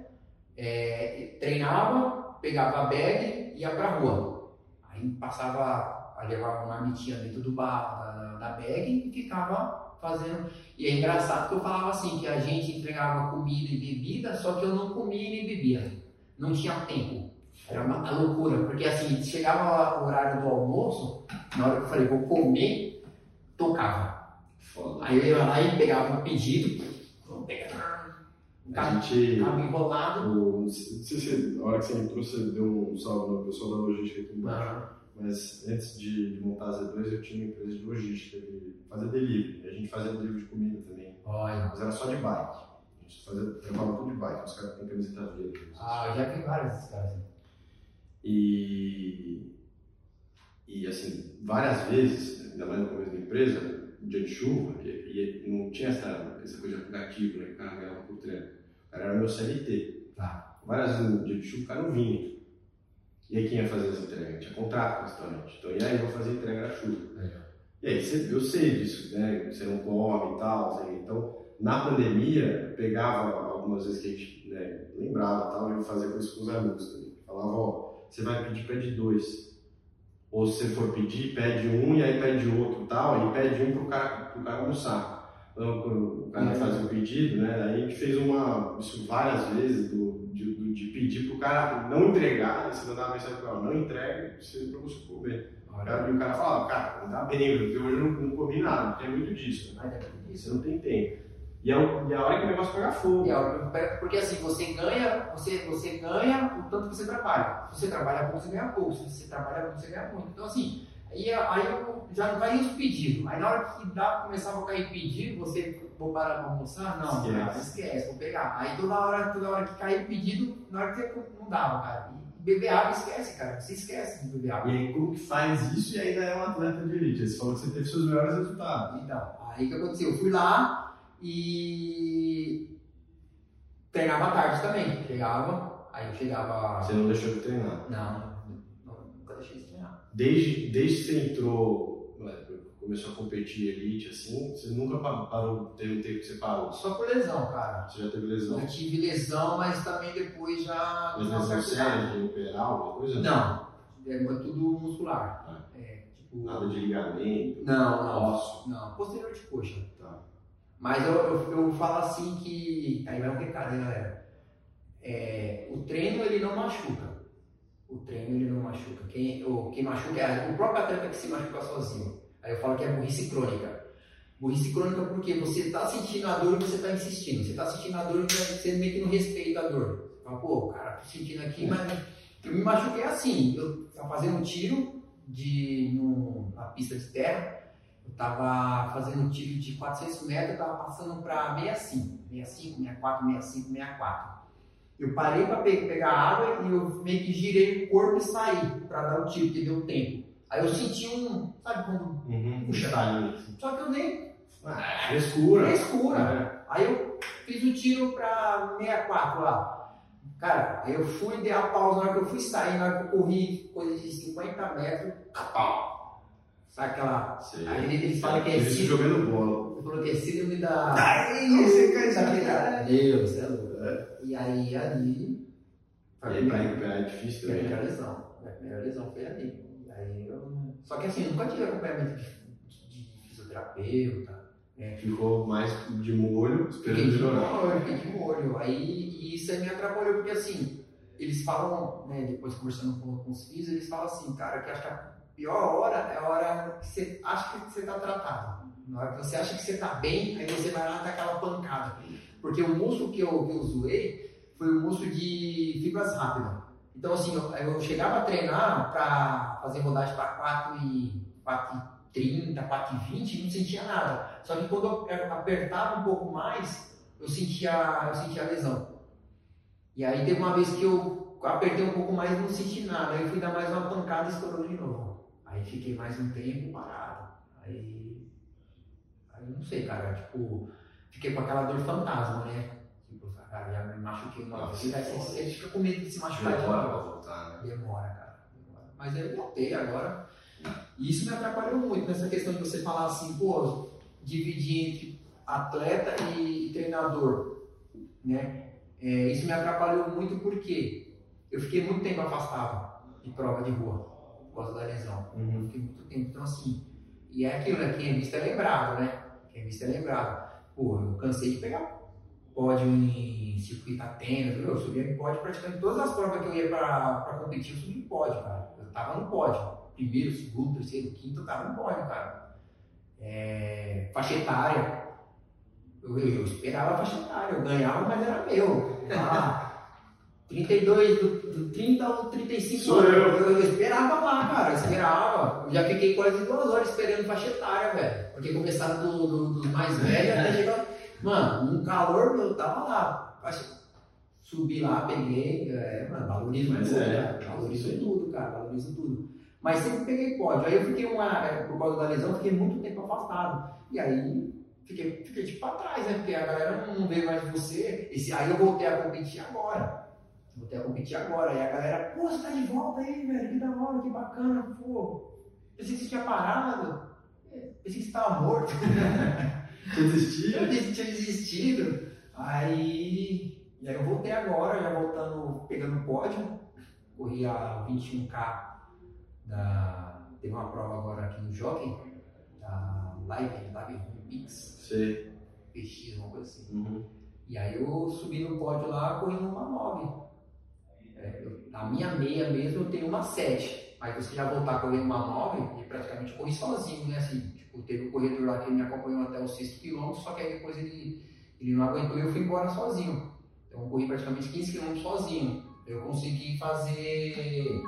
[0.57, 4.53] é, treinava, pegava a bag e ia pra rua.
[4.89, 10.51] Aí passava a levar uma marmitinha dentro do bar, da, da bag e ficava fazendo.
[10.77, 14.55] E é engraçado que eu falava assim, que a gente entregava comida e bebida, só
[14.55, 15.93] que eu não comia e nem bebia.
[16.39, 17.31] Não tinha tempo.
[17.71, 21.25] Era uma a loucura, porque assim, chegava o horário do almoço,
[21.57, 23.05] na hora que eu falei, vou comer,
[23.57, 24.21] tocava.
[24.59, 25.05] foda.
[25.05, 26.85] Aí eu ia lá e pegava um pedido,
[27.29, 28.27] vamos pegar
[28.75, 30.31] A cabo enrolado.
[30.31, 33.71] o- Não sei se na hora que você entrou, você deu um salve no pessoal
[33.71, 34.63] da logística aqui embaixo.
[34.63, 38.77] Ah, Mas antes de, de montar a Z2, eu tinha uma empresa de logística, de
[38.89, 39.69] fazer delivery.
[39.69, 41.15] A gente fazia delivery de comida também.
[41.25, 42.57] Olha, Mas era só de bike.
[42.57, 45.61] A gente fazia, trabalhava tudo de bike, os caras têm camiseta verde.
[45.79, 47.13] Ah, eu já vi vários desses caras.
[48.23, 49.57] E,
[50.67, 55.51] e assim, várias vezes, ainda mais no começo da empresa, dia de chuva, e, e
[55.51, 57.55] não tinha essa, essa coisa de aplicativo, né?
[57.57, 58.47] Ganhava por treino.
[58.89, 60.13] O cara era meu CLT.
[60.17, 60.61] Tá.
[60.67, 62.31] Várias vezes no dia de chuva o cara não vinha.
[63.31, 64.43] E aí quem ia fazer as entregas?
[64.43, 65.59] Tinha contrato com o restaurante.
[65.59, 66.97] Então, e aí eu vou fazer entrega na chuva.
[67.83, 69.51] E aí você, eu sei disso, né?
[69.51, 70.71] Você não come e tal.
[70.75, 75.83] Assim, então, na pandemia, pegava algumas vezes que a gente né, lembrava e tal, eu
[75.83, 77.15] fazia com isso com os amigos também.
[77.25, 79.51] Falava, ó, você vai pedir, pede dois.
[80.31, 83.73] Ou se você for pedir, pede um e aí pede outro tal, e pede um
[83.73, 85.51] pro cara, pro cara almoçar.
[85.53, 87.55] Então, quando o cara faz o pedido, né?
[87.63, 91.89] Aí a gente fez uma, isso várias vezes, do, de, do- de pedir pro cara
[91.89, 95.51] não entregar, você mandava mensagem pro cara, não entregue, você, pra você comer.
[96.09, 98.97] E o cara fala, cara, não dá bem, porque hoje eu não, não comi nada,
[98.99, 99.75] tem muito disso.
[99.77, 99.99] Né?
[100.31, 101.20] Você não tem tempo.
[101.63, 103.27] E é, e é a hora que o negócio pega fogo.
[103.27, 107.69] E, ó, Porque assim, você ganha, você, você ganha o tanto que você trabalha.
[107.73, 108.95] Se você trabalha pouco, você ganha pouco.
[108.95, 110.29] Se você trabalha muito, você ganha muito.
[110.29, 113.27] Então assim, aí, aí eu já vai os pedidos.
[113.27, 116.97] Aí na hora que dá, começava a cair pedido, você vou parar pra almoçar?
[116.99, 117.39] Não, Esquece.
[117.45, 118.57] cara, esquece, vou pegar.
[118.59, 121.83] Aí toda hora, toda hora que cair o pedido, na hora que você não dava,
[121.83, 122.11] cara.
[122.39, 123.61] E beber água, esquece, cara.
[123.61, 124.73] Você esquece de beber água.
[124.73, 127.29] E aí, como que faz isso e ainda é um atleta de elite?
[127.29, 129.03] Você falou que você teve seus melhores resultados.
[129.03, 130.09] Então, aí o que aconteceu?
[130.11, 130.87] Eu fui lá
[131.23, 132.79] e
[133.93, 135.05] treinava à tarde também.
[135.07, 136.83] Chegava, aí chegava.
[136.83, 137.87] Você não deixou de treinar.
[137.91, 138.41] Não,
[138.87, 140.09] não, nunca deixei de treinar.
[140.15, 142.47] Desde, desde que você entrou, né,
[142.81, 146.73] começou a competir elite, assim, você nunca pa- parou, teve um tempo que você parou.
[146.73, 147.89] Só por lesão, cara.
[147.89, 148.61] Você já teve lesão?
[148.61, 151.15] Eu tive lesão, mas também depois já.
[151.19, 153.21] Mas não lesão séria, de operar, alguma coisa?
[153.21, 153.67] Não,
[154.07, 155.69] é tudo muscular.
[155.77, 156.45] É, tipo.
[156.45, 157.65] Nada de ligamento?
[157.65, 158.35] Não, não.
[158.35, 158.69] Osso?
[158.69, 159.81] Não, posterior de coxa.
[159.99, 160.19] Tá.
[160.81, 163.05] Mas eu, eu, eu falo assim que.
[163.07, 164.27] Aí vai um recado, hein, galera?
[165.03, 167.21] É, o treino ele não machuca.
[167.89, 169.05] O treino ele não machuca.
[169.09, 172.21] Quem, o, quem machuca é o próprio atleta que se machuca sozinho.
[172.43, 173.81] Aí eu falo que é burrice crônica.
[174.41, 177.45] Burrice crônica porque você está sentindo a dor e você está insistindo.
[177.45, 180.19] Você está sentindo a dor e você meio que não respeita a dor.
[180.25, 181.99] Fala, pô, cara, tô sentindo aqui, mas
[182.43, 183.55] eu me machuquei assim.
[183.55, 187.60] Eu estava fazendo um tiro de, no, na pista de terra.
[188.11, 193.27] Eu tava fazendo um tiro de 400 metros, eu tava passando para 65, 65, 64,
[193.27, 194.41] 65, 64.
[194.99, 199.09] Eu parei para pegar água e eu meio que girei o corpo e saí para
[199.09, 200.29] dar o tiro, porque deu tempo.
[200.51, 202.23] Aí eu senti um, sabe quando.
[202.27, 202.65] Uhum.
[202.67, 202.91] Puxa.
[202.91, 203.39] Talinho.
[203.59, 204.35] Só que eu nem.
[204.65, 205.71] Ah, frescura.
[205.71, 206.19] É escura.
[206.19, 206.65] É.
[206.69, 209.81] Aí eu fiz o tiro para 64 lá.
[210.39, 212.99] Cara, aí eu fui, dei a pausa na hora que eu fui sair, na hora
[212.99, 215.15] que eu corri, coisa de 50 metros,
[215.53, 215.90] pau.
[216.71, 217.41] Sabe aquela.
[217.41, 217.67] Sei.
[217.67, 219.03] Aí eles falam que é síndrome.
[219.03, 219.73] jogando bola.
[219.75, 220.95] Ele falou que é síndrome da.
[220.95, 222.83] Ai, você cai cara.
[222.85, 223.71] Deus, você é louco.
[224.23, 225.49] E aí, ali.
[226.23, 227.69] E aí pra recuperar é difícil Foi a também.
[227.71, 228.31] primeira lesão.
[228.45, 229.63] A primeira lesão foi ali.
[229.97, 230.75] Aí eu.
[230.85, 232.25] Só que assim, eu nunca tive acompanhamento de,
[232.89, 234.51] de, de fisioterapeuta.
[234.77, 234.97] né?
[234.97, 235.71] Ficou mais
[236.03, 237.81] de molho, esperando melhorar.
[237.81, 238.59] fiquei de molho.
[238.59, 240.85] Aí isso aí me atrapalhou, porque assim,
[241.19, 244.83] eles falam, né, depois conversando com, com os filhos, eles falam assim, cara, que acho
[244.83, 245.10] que a
[245.41, 248.71] pior hora é a hora que você acha que você tá tratado.
[248.87, 251.11] Na hora que você acha que você tá bem, aí você vai lá e dá
[251.11, 251.97] aquela pancada.
[252.43, 256.63] Porque o músculo que eu, que eu zoei foi o músculo de fibras rápidas.
[256.95, 263.45] Então, assim, eu, eu chegava a treinar para fazer rodagem para 4 e 4,30, 4,20
[263.45, 264.41] não sentia nada.
[264.43, 268.89] Só que quando eu apertava um pouco mais, eu sentia, eu sentia lesão.
[269.97, 273.13] E aí teve uma vez que eu apertei um pouco mais e não senti nada.
[273.13, 275.10] Aí eu fui dar mais uma pancada e estourou de novo.
[275.51, 277.29] Aí fiquei mais um tempo parado.
[277.65, 278.29] Aí.
[279.33, 280.15] Aí não sei, cara.
[280.15, 280.71] Tipo,
[281.11, 282.71] fiquei com aquela dor fantasma, né?
[283.09, 284.95] Tipo, cara, já me machuquei uma vez.
[284.95, 286.93] Aí você, fica com medo de se machucar de Demora novo.
[286.93, 287.69] pra voltar, né?
[287.69, 288.39] Demora, cara.
[288.55, 288.87] Demora.
[288.97, 290.31] Mas aí eu voltei agora.
[290.97, 293.91] E isso me atrapalhou muito nessa questão de você falar assim, pô,
[294.23, 297.67] dividir entre atleta e treinador,
[298.25, 298.69] né?
[299.01, 301.17] É, isso me atrapalhou muito porque
[301.51, 304.20] eu fiquei muito tempo afastado de prova de rua
[304.51, 305.27] por causa da lesão.
[305.35, 306.31] Eu fiquei muito tempo.
[306.31, 306.87] Então, assim,
[307.31, 307.93] e é aquilo, né?
[307.93, 309.23] Quem é visto é lembrado, né?
[309.51, 310.51] Quem é visto é lembrado.
[310.75, 312.01] Pô, eu cansei de pegar
[312.55, 316.69] pódio em circuito Atenas, eu subia em pódio praticamente todas as provas que eu ia
[316.69, 318.75] pra, competir, eu subia em pódio, cara.
[318.79, 319.79] Eu tava no pódio.
[319.95, 322.57] Primeiro, segundo, terceiro, quinto, eu tava no pódio, cara.
[323.19, 325.01] É, faixa etária.
[326.03, 329.01] Eu, eu esperava a faixa etária, eu ganhava, mas era meu.
[329.13, 329.70] Ah,
[330.51, 333.15] 32, do, do 30 ao 35 Sou anos.
[333.15, 333.51] eu.
[333.53, 333.61] eu.
[333.61, 335.67] Esperava lá, cara, eu esperava.
[335.67, 338.27] Eu já fiquei quase duas horas esperando faixa etária, velho.
[338.35, 340.87] Porque começaram do, do, dos mais velhos até chegar.
[341.23, 343.41] Mano, um calor, eu tava lá.
[344.43, 347.39] Subi lá, peguei, é, mano, valorizo Mas tudo, é?
[347.39, 349.31] Valorizo tudo, cara, valorizo tudo.
[349.63, 350.67] Mas sempre peguei pódio.
[350.67, 353.77] Aí eu fiquei uma, é, por causa da lesão, fiquei muito tempo afastado.
[353.93, 354.53] E aí
[354.87, 356.15] fiquei, fiquei tipo pra trás, né?
[356.15, 358.09] Porque a galera não vê mais você.
[358.11, 360.10] Esse, aí eu voltei a competir agora.
[360.57, 361.53] Voltei a competir agora.
[361.53, 364.63] E a galera, pô, você tá de volta aí, velho, que da hora, que bacana,
[364.79, 365.39] pô.
[365.77, 367.11] Pensei que você tinha parado.
[367.83, 368.73] Pensei que você tava morto.
[369.91, 370.59] Você desistia?
[370.59, 372.13] Eu disse que tinha desistido.
[372.35, 376.61] Aí, e aí eu voltei agora, já voltando, pegando o pódio.
[377.17, 378.71] Corri a 21K
[379.47, 380.29] da.
[380.41, 381.95] Teve uma prova agora aqui no Jockey,
[382.61, 384.53] da Live, Live Home Pix,
[384.89, 385.35] Sei.
[385.75, 386.77] PX, uma coisa assim.
[386.77, 387.05] Uhum.
[387.49, 390.30] E aí eu subi no pódio lá correndo uma 9.
[391.23, 393.97] É, eu- a minha meia mesmo eu tenho uma 7.
[394.01, 397.19] Aí você já voltar correndo uma 9 e praticamente corri sozinho, né?
[397.19, 400.41] Assim, tipo, teve um corredor lá que me acompanhou até os 6 km, só que
[400.43, 401.23] aí depois ele,
[401.61, 403.31] ele não aguentou e eu fui embora sozinho.
[403.69, 405.63] Então eu corri praticamente 15 km sozinho.
[405.87, 407.83] Eu consegui fazer.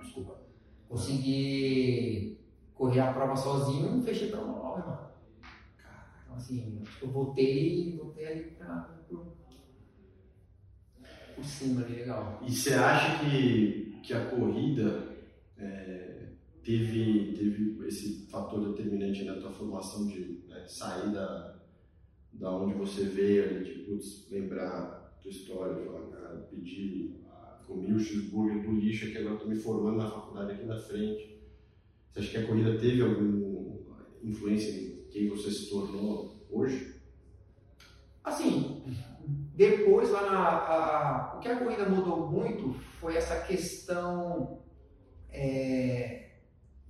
[0.00, 0.40] Desculpa.
[0.88, 2.38] Consegui
[2.74, 5.08] correr a prova sozinho e fechei pra uma 9, mano.
[6.24, 8.88] Então, assim, eu voltei, voltei ali pra,
[11.34, 12.42] por, cima ali, legal.
[12.46, 15.16] E você acha que, que a corrida
[15.58, 16.28] é,
[16.62, 21.56] teve, teve esse fator determinante na tua formação de né, sair da,
[22.32, 27.14] da onde você veio ali, de putz, lembrar tua história, falar, cara, pedi,
[27.66, 31.40] comi o cheeseburger do lixo que agora estou me formando na faculdade aqui na frente.
[32.10, 33.78] Você acha que a corrida teve alguma
[34.22, 36.94] influência em quem você se tornou hoje?
[38.22, 38.82] Assim,
[39.54, 40.38] depois lá na.
[40.38, 44.60] a- a- o que a corrida mudou muito foi essa questão.
[45.30, 46.30] é,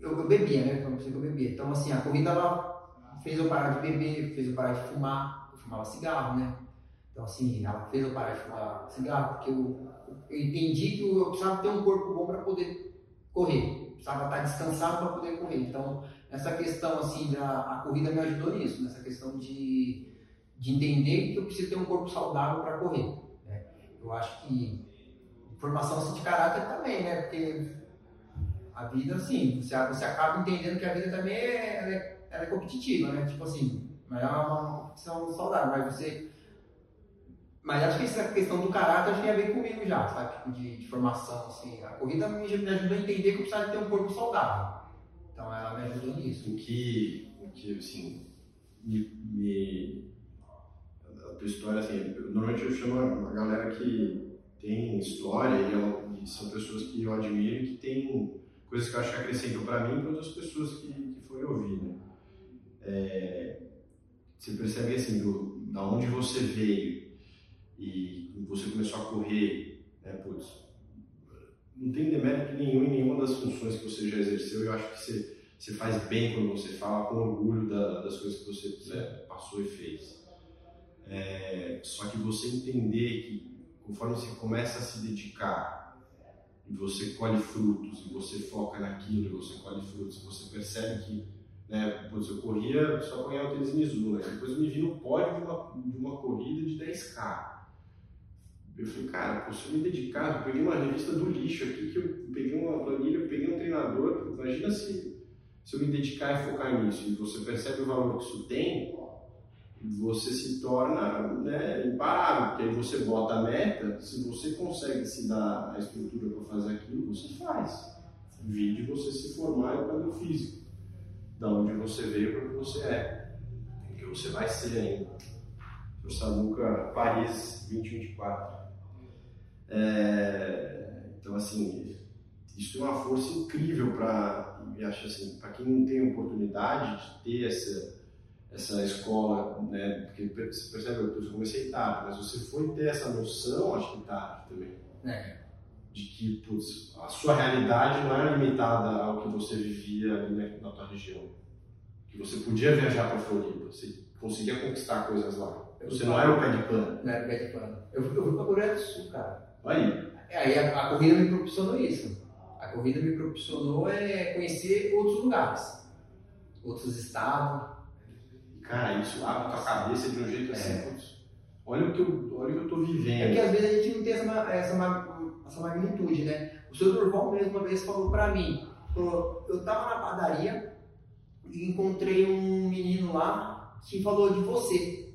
[0.00, 0.82] eu, eu bebia, né?
[0.82, 1.50] Como eu eu bebia.
[1.50, 2.90] Então, assim, a corrida ela
[3.22, 5.50] fez eu parar de beber, fez eu parar de fumar.
[5.52, 6.56] Eu fumava cigarro, né?
[7.12, 9.88] Então, assim, ela fez eu parar de fumar cigarro porque eu,
[10.28, 13.00] eu entendi que eu precisava ter um corpo bom para poder
[13.32, 13.90] correr.
[13.92, 15.58] Precisava estar descansado para poder correr.
[15.58, 20.11] Então, essa questão, assim, da, a corrida me ajudou nisso, nessa questão de
[20.62, 23.16] de entender que eu preciso ter um corpo saudável para correr.
[23.48, 23.64] né?
[24.00, 24.86] Eu acho que
[25.58, 27.22] formação assim, de caráter também, né?
[27.22, 27.66] Porque
[28.72, 32.42] a vida, assim, você, você acaba entendendo que a vida também é, ela é, ela
[32.44, 33.26] é competitiva, né?
[33.26, 36.30] Tipo assim, mas é uma, competição saudável, mas você.
[37.60, 40.36] Mas acho que essa questão do caráter que tem a ver comigo já, sabe?
[40.36, 41.82] Tipo, de, de formação, assim.
[41.82, 44.80] A corrida me, me ajudou a entender que eu precisava ter um corpo saudável.
[45.32, 46.50] Então ela me ajudou nisso.
[46.50, 48.26] em que, em que assim,
[48.84, 50.11] me, me-
[51.42, 56.84] tua história, assim, normalmente eu chamo uma galera que tem história e, e são pessoas
[56.84, 60.00] que eu admiro e que tem coisas que eu acho que acrescentam para mim e
[60.02, 61.94] para outras pessoas que, que forem ouvir, né?
[62.82, 63.60] É,
[64.38, 67.12] você percebe assim, do, da onde você veio
[67.76, 70.62] e você começou a correr, né, putz,
[71.76, 74.98] não tem demérito nenhum em nenhuma das funções que você já exerceu eu acho que
[75.00, 79.02] você você faz bem quando você fala com orgulho da- das coisas que você né,
[79.28, 80.21] passou e fez.
[81.08, 86.00] É, só que você entender que conforme você começa a se dedicar
[86.66, 91.28] e você colhe frutos e você foca naquilo e você colhe frutos você percebe que
[91.68, 94.24] né, putz, eu corria só para ganhar o tênis Mizuno, né?
[94.24, 97.52] depois eu me vi no pódio de uma, de uma corrida de 10K.
[98.76, 101.98] Eu falei, cara, se eu me dedicar, eu peguei uma revista do lixo aqui, que
[101.98, 105.12] eu peguei uma planilha, eu peguei um treinador, imagina se
[105.64, 108.94] se eu me dedicar e focar nisso e você percebe o valor que isso tem,
[109.84, 115.28] você se torna né, imparável, porque aí você bota a meta, se você consegue se
[115.28, 118.00] dar a estrutura para fazer aquilo, você faz.
[118.42, 120.66] Vide você se formar em educador físico,
[121.38, 123.38] da onde você veio para o que você é,
[123.90, 125.12] o que você vai ser ainda.
[126.02, 126.10] Sr.
[126.10, 128.62] Samuca, Paris 2024.
[129.68, 131.96] É, então, assim,
[132.56, 137.46] isso é uma força incrível para, acho assim, para quem não tem oportunidade de ter
[137.46, 138.01] essa
[138.52, 140.06] essa escola, né?
[140.06, 144.48] Porque você percebe, eu comecei tarde, mas você foi ter essa noção, acho que tarde
[144.48, 145.38] também, É.
[145.92, 150.70] de que putz, a sua realidade não era limitada ao que você vivia ali na,
[150.70, 151.30] tua região,
[152.10, 155.68] que você podia viajar para Floripa, você conseguia conquistar coisas lá.
[155.84, 157.00] Você não era o pé de pano.
[157.02, 157.76] Não era pé de pano.
[157.92, 159.56] Eu, eu fui pra Coreia do Sul, cara.
[159.64, 162.22] Aí, É, aí a, a corrida me proporcionou isso.
[162.60, 165.84] A corrida me proporcionou é conhecer outros lugares,
[166.62, 167.71] outros estados.
[168.72, 170.96] Cara, isso abre a tua cabeça de um jeito assim, É.
[171.66, 173.38] olha o que eu, olha o que eu tô É porque vivendo.
[173.40, 176.52] às vezes a gente não tem essa, essa, essa magnitude, né?
[176.70, 180.72] O seu Durval mesmo uma vez falou pra mim, falou, eu tava na padaria
[181.50, 185.12] e encontrei um menino lá que falou de você.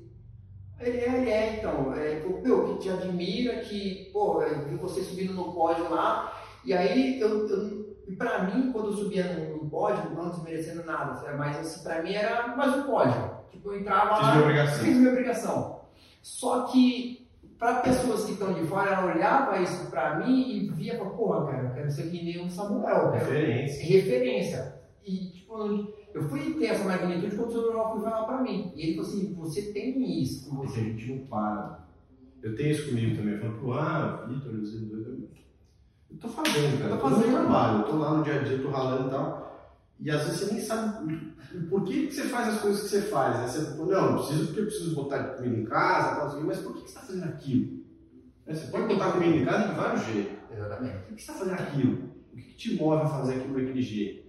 [0.80, 1.92] Ele é, ele é, então.
[1.94, 6.32] É, meu, que te admira, que, pô, eu vi você subindo no pódio lá.
[6.64, 10.84] E aí, eu, eu, e pra mim, quando eu subia no, no pódio, não desmerecendo
[10.84, 13.37] nada, mas assim, pra mim era mais um pódio.
[13.58, 14.32] Tipo, eu entrava Fiz lá.
[14.34, 14.84] minha obrigação.
[14.84, 15.80] Fiz minha obrigação.
[16.22, 17.28] Só que,
[17.58, 21.68] para pessoas que estão de fora, ela olhava isso pra mim e via, porra, cara,
[21.68, 23.84] eu quero ser que nem o Samuel, eu quero Referência.
[23.86, 24.74] referência.
[25.04, 25.56] E, tipo,
[26.14, 28.72] eu fui ter essa magnitude quando o Samuel foi falar pra mim.
[28.76, 30.80] E ele falou assim, você tem isso com você.
[30.80, 31.86] a gente não para.
[32.42, 33.34] Eu tenho isso comigo também.
[33.34, 35.28] Eu falo, pô, ah, Vitor, eu doido.
[36.10, 36.88] Eu tô fazendo, cara.
[36.90, 37.32] Tô Eu tô no fazendo.
[37.38, 39.47] trabalho, eu tô lá no dia a dia, eu tô ralando e tal.
[40.00, 41.32] E às vezes você nem sabe
[41.68, 43.36] por que, que você faz as coisas que você faz.
[43.36, 46.44] Aí você fala, não, não preciso porque eu preciso botar comida em casa, tal, assim,
[46.44, 47.78] mas por que que você está fazendo aquilo?
[48.46, 50.38] Né, Você pode botar comida em casa de vários jeitos.
[50.50, 50.92] Exatamente.
[50.98, 52.08] Por que que você está fazendo aquilo?
[52.32, 54.28] O que, que te move a fazer aquilo daquele jeito?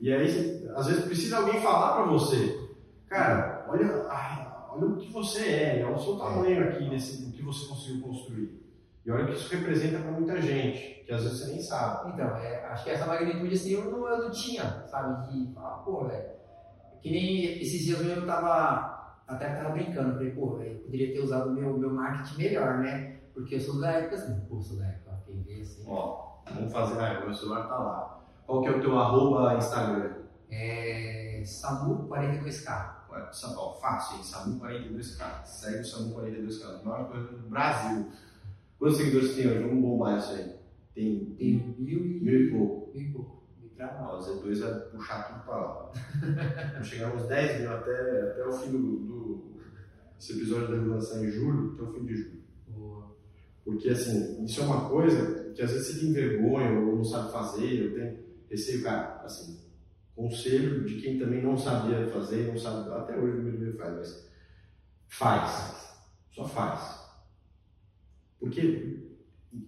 [0.00, 2.68] E aí, você- às vezes, precisa alguém falar para você,
[3.08, 7.32] cara, olha, ai, olha o que você é, olha o seu tamanho aqui, nesse, o
[7.32, 8.60] que você conseguiu construir.
[9.08, 12.10] E olha o que isso representa para muita gente, que às vezes você nem sabe.
[12.12, 15.50] Então, é, acho que essa magnitude assim eu não, eu não tinha, sabe?
[15.54, 16.28] Falar, pô, velho.
[17.00, 19.16] Que nem esses dias eu tava.
[19.26, 22.80] Até tava brincando, falei, pô, velho, eu poderia ter usado o meu, meu marketing melhor,
[22.80, 23.16] né?
[23.32, 25.84] Porque eu sou da época assim, pô, sou da época, quem vê assim.
[25.88, 28.20] Ó, vamos fazer, ah, o meu celular tá lá.
[28.46, 30.16] Qual que é o teu arroba Instagram?
[30.50, 31.40] É.
[31.46, 32.98] Samu42K.
[33.10, 34.22] Ué, Sa- ó, fácil, hein?
[34.22, 35.44] Samu42K.
[35.46, 36.80] Segue o Samu42K.
[36.82, 38.06] A maior coisa do Brasil.
[38.78, 39.62] Quantos seguidores tem hoje?
[39.62, 40.54] Vamos bombar isso aí.
[40.94, 42.20] Tem Tem mil e.
[42.20, 42.92] mil e pouco.
[42.96, 43.38] mil e pouco.
[43.80, 45.92] Ah, o Z2 vai puxar tudo pra lá.
[46.72, 49.58] Vamos chegar uns 10 mil até, até o fim do, do.
[50.18, 52.42] Esse episódio deve lançar em julho, até o fim de julho.
[52.68, 53.16] Boa.
[53.64, 57.30] Porque, assim, isso é uma coisa que às vezes você tem vergonha ou não sabe
[57.32, 58.18] fazer, eu tenho
[58.50, 59.60] receio, cara, assim,
[60.16, 64.28] conselho de quem também não sabia fazer, não sabe, até hoje o meu faz, mas
[65.06, 65.98] faz,
[66.32, 66.97] só faz.
[68.38, 68.98] Porque,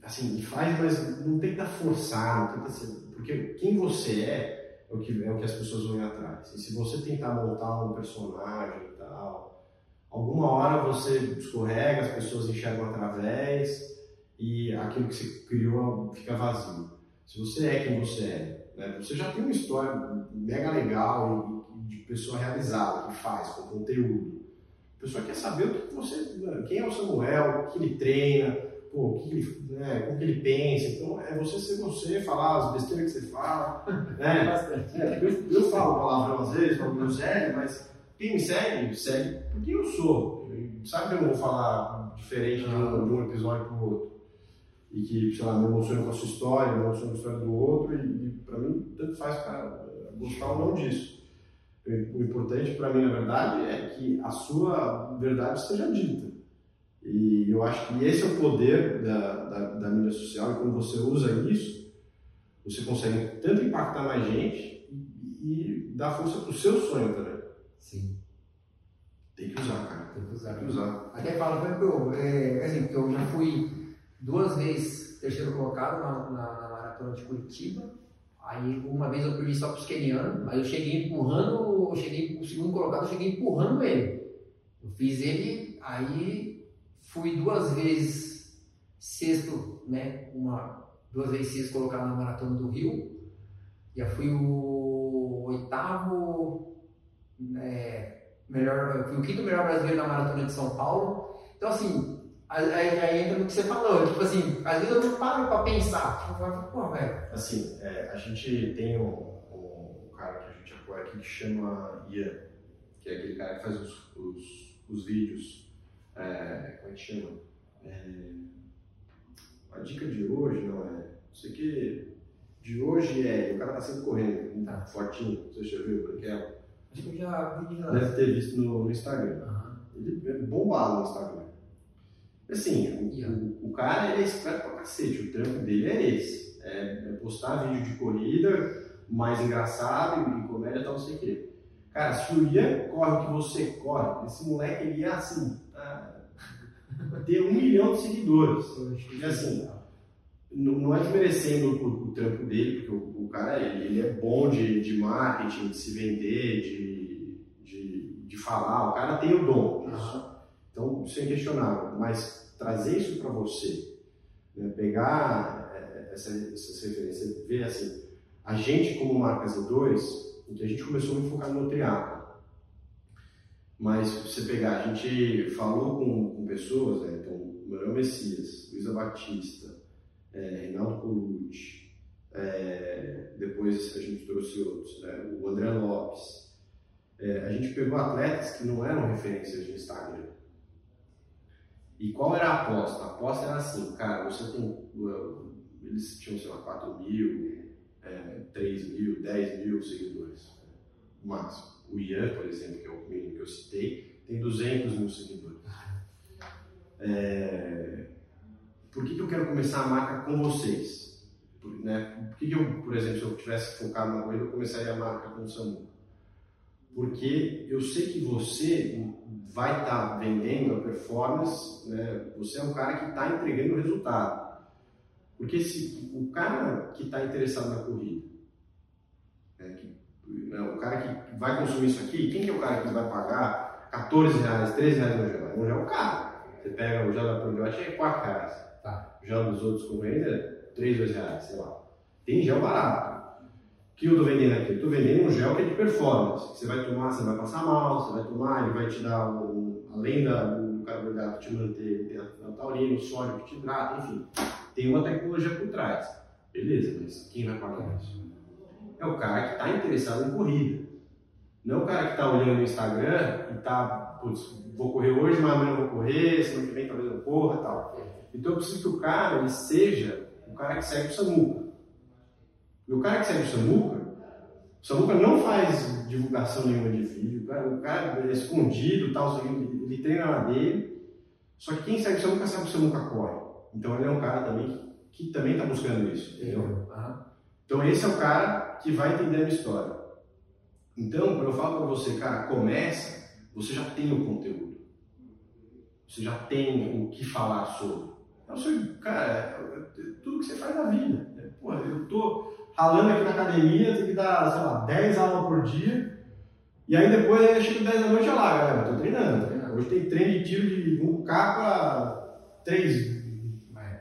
[0.03, 5.01] assim, faz, mas não dar forçar, não que ser, porque quem você é, é o
[5.01, 6.53] que, é o que as pessoas vão ir atrás.
[6.55, 9.66] E se você tentar montar um personagem e tal,
[10.11, 13.91] alguma hora você escorrega, as pessoas enxergam através
[14.39, 16.91] e aquilo que você criou fica vazio.
[17.27, 18.99] Se você é quem você é, né?
[19.01, 24.39] você já tem uma história mega legal de pessoa realizada, que faz, com conteúdo.
[25.01, 26.37] A pessoa quer saber o que você,
[26.69, 28.55] quem é o Samuel, o que ele treina,
[28.93, 30.89] pô, o que ele, né, como que ele pensa.
[30.89, 33.83] Então é você ser você, falar as besteiras que você fala,
[34.19, 34.45] né?
[34.53, 35.01] Bastante.
[35.01, 39.71] É, eu, eu falo palavrão às vezes, falo groselha, mas quem me segue, segue porque
[39.71, 40.51] eu sou.
[40.85, 44.11] Sabe que eu não vou falar diferente de um, de um episódio para o outro.
[44.93, 47.39] E que, sei lá, me emociona com a sua história, me emociona com a história
[47.39, 49.87] do outro, e, e para mim, tanto faz para
[50.19, 51.20] gostar ou não disso.
[51.87, 56.31] O importante para mim, na verdade, é que a sua verdade seja dita.
[57.03, 60.72] E eu acho que esse é o poder da, da, da mídia social, e quando
[60.74, 61.91] você usa isso,
[62.64, 67.41] você consegue tanto impactar mais gente e, e dar força para o seu sonho também.
[67.78, 68.16] Sim,
[69.35, 70.05] Tem que usar, cara.
[70.14, 70.55] tem que usar.
[70.55, 71.11] Tem que usar.
[71.14, 76.61] Até falo, por exemplo, é, assim, eu já fui duas vezes terceiro colocado na, na,
[76.61, 77.99] na maratona de Curitiba.
[78.51, 82.37] Aí uma vez eu perdi só para os kenianos, aí eu cheguei empurrando, eu cheguei
[82.37, 84.29] o segundo colocado, eu cheguei empurrando ele.
[84.83, 86.69] Eu fiz ele, aí
[87.01, 88.61] fui duas vezes
[88.99, 90.33] sexto, né?
[90.35, 93.21] Uma, duas vezes sexto colocado na maratona do Rio.
[93.97, 96.77] Já fui o oitavo,
[97.39, 98.17] né,
[98.49, 101.39] melhor, fui o quinto melhor brasileiro na maratona de São Paulo.
[101.57, 102.20] Então assim,
[102.59, 105.63] aí aí entra no que você falou, tipo assim, às vezes eu não paro pra
[105.63, 110.51] pensar, tipo, eu falo, pô, velho, Assim, é, a gente tem um, um cara que
[110.51, 112.33] a gente apoia aqui que chama Ian,
[113.01, 115.71] que é aquele cara que faz os, os, os vídeos.
[116.17, 117.31] É, como é que chama?
[117.85, 118.31] É,
[119.73, 120.91] a dica de hoje não é.
[120.91, 122.17] Não sei o que.
[122.63, 123.53] De hoje é.
[123.55, 124.81] O cara tá sempre correndo, Tá.
[124.83, 125.45] fortinho.
[125.49, 126.43] Você já viu o Branquelo?
[126.93, 127.91] acho que eu já vi já.
[127.91, 129.43] Deve ter visto no, no Instagram.
[129.45, 129.81] Aham.
[129.97, 131.39] Ele é bombado no Instagram.
[132.51, 136.59] Assim, o, o, cara ele é esperto pra cacete, o trampo dele é esse.
[136.63, 141.19] É, é postar vídeo de corrida, mais engraçado e comédia e tal, não sei o
[141.19, 141.51] quê.
[141.93, 146.27] Cara, se o Ian corre o que você corre, esse moleque ele ia assim, tá,
[147.27, 148.67] ter um milhão de seguidores.
[149.13, 149.69] E assim,
[150.53, 154.13] não, não é desmerecendo o, o trampo dele, porque o, o cara ele, ele é
[154.13, 159.45] bom de, de marketing, de se vender, de, de, de falar, o cara tem o
[159.47, 160.30] dom disso.
[160.81, 161.99] Então, isso é inquestionável.
[161.99, 163.97] Mas trazer isso para você,
[164.57, 168.05] né, pegar eh, essa, essas referências, ver assim,
[168.45, 172.20] a gente como marca Z2, em que a gente começou muito focado no triatlo.
[173.78, 177.18] Mas você pegar, a gente falou com, com pessoas, né?
[177.20, 179.74] Então, Manuel Messias, Luísa Batista,
[180.35, 181.91] é, Reinaldo Colucci,
[182.33, 185.39] é, depois a gente trouxe outros, né?
[185.41, 186.51] o André Lopes.
[187.18, 190.39] É, a gente pegou atletas que não eram referências de Instagram.
[192.01, 193.05] E qual era a aposta?
[193.05, 194.91] A aposta era assim, cara, você tem.
[195.83, 200.51] Eles tinham, sei lá, 4 mil, é, 3 mil, 10 mil seguidores.
[201.23, 201.79] O máximo.
[201.93, 205.61] O Ian, por exemplo, que é o menino que eu citei, tem 200 mil seguidores.
[207.01, 208.07] É,
[208.91, 211.29] por que, que eu quero começar a marca com vocês?
[211.61, 214.51] Por, né, por que, que eu, por exemplo, se eu tivesse focado na corrida, eu
[214.51, 215.89] começaria a marca com o Samu?
[216.95, 219.11] Porque eu sei que você
[219.53, 223.76] vai estar tá vendendo a performance, né, você é um cara que está entregando o
[223.76, 224.51] resultado.
[225.36, 228.26] Porque se o cara que está interessado na corrida,
[229.59, 229.97] né, que,
[230.28, 233.09] né, o cara que vai consumir isso aqui, quem que é o cara que vai
[233.09, 235.57] pagar 14 reais, 13 reais no gel?
[235.57, 236.30] No gel é o cara.
[236.62, 238.53] Você pega o gel da Progriote é 4 reais.
[238.82, 239.18] Tá.
[239.22, 240.38] O gel dos outros concorrentes é
[240.76, 241.82] 3, 2 reais, sei lá.
[242.26, 243.20] Tem gel barato.
[244.01, 244.71] O que eu estou vendendo aqui?
[244.71, 246.49] Eu estou vendendo um gel que é de performance.
[246.57, 249.83] Você vai tomar, você vai passar mal, você vai tomar, ele vai te dar, um,
[249.95, 254.27] além da, do carboidrato, te manter, tem a taurina, o sódio que te hidrata, enfim.
[254.75, 256.09] Tem uma tecnologia por trás.
[256.51, 258.23] Beleza, mas quem vai pagar isso?
[258.99, 260.89] É o cara que está interessado em corrida.
[261.63, 265.43] Não é o cara que está olhando no Instagram e está, putz, vou correr hoje,
[265.43, 268.01] mas amanhã vou correr, semana que vem talvez eu corra tal.
[268.35, 271.70] Então eu preciso que o cara ele seja o cara que segue o Samuca.
[272.91, 274.01] E o cara que segue o Samuca,
[274.82, 279.47] o Samuca não faz divulgação nenhuma de vídeo, o cara, o cara é escondido, tal,
[279.47, 281.01] ele, ele treina na dele.
[281.57, 283.41] Só que quem segue o Samuca sabe que o Samuca corre.
[283.72, 286.88] Então ele é um cara também que, que também está buscando isso, entendeu?
[287.64, 289.95] Então esse é o cara que vai entender a história.
[290.97, 294.80] Então, quando eu falo para você, cara, começa, você já tem o conteúdo.
[296.09, 298.11] Você já tem o que falar sobre.
[298.43, 299.61] Então, você, cara,
[300.24, 301.30] tudo que você faz na vida.
[301.36, 301.53] Né?
[301.61, 305.62] Porra, eu tô ralando aqui na academia, tenho que dar, sei lá, 10 aulas por
[305.62, 306.18] dia.
[306.89, 309.61] E aí depois chega 10 da noite, olha lá, galera, tô treinando.
[309.75, 313.21] Hoje tem treino de tiro de 1K para 3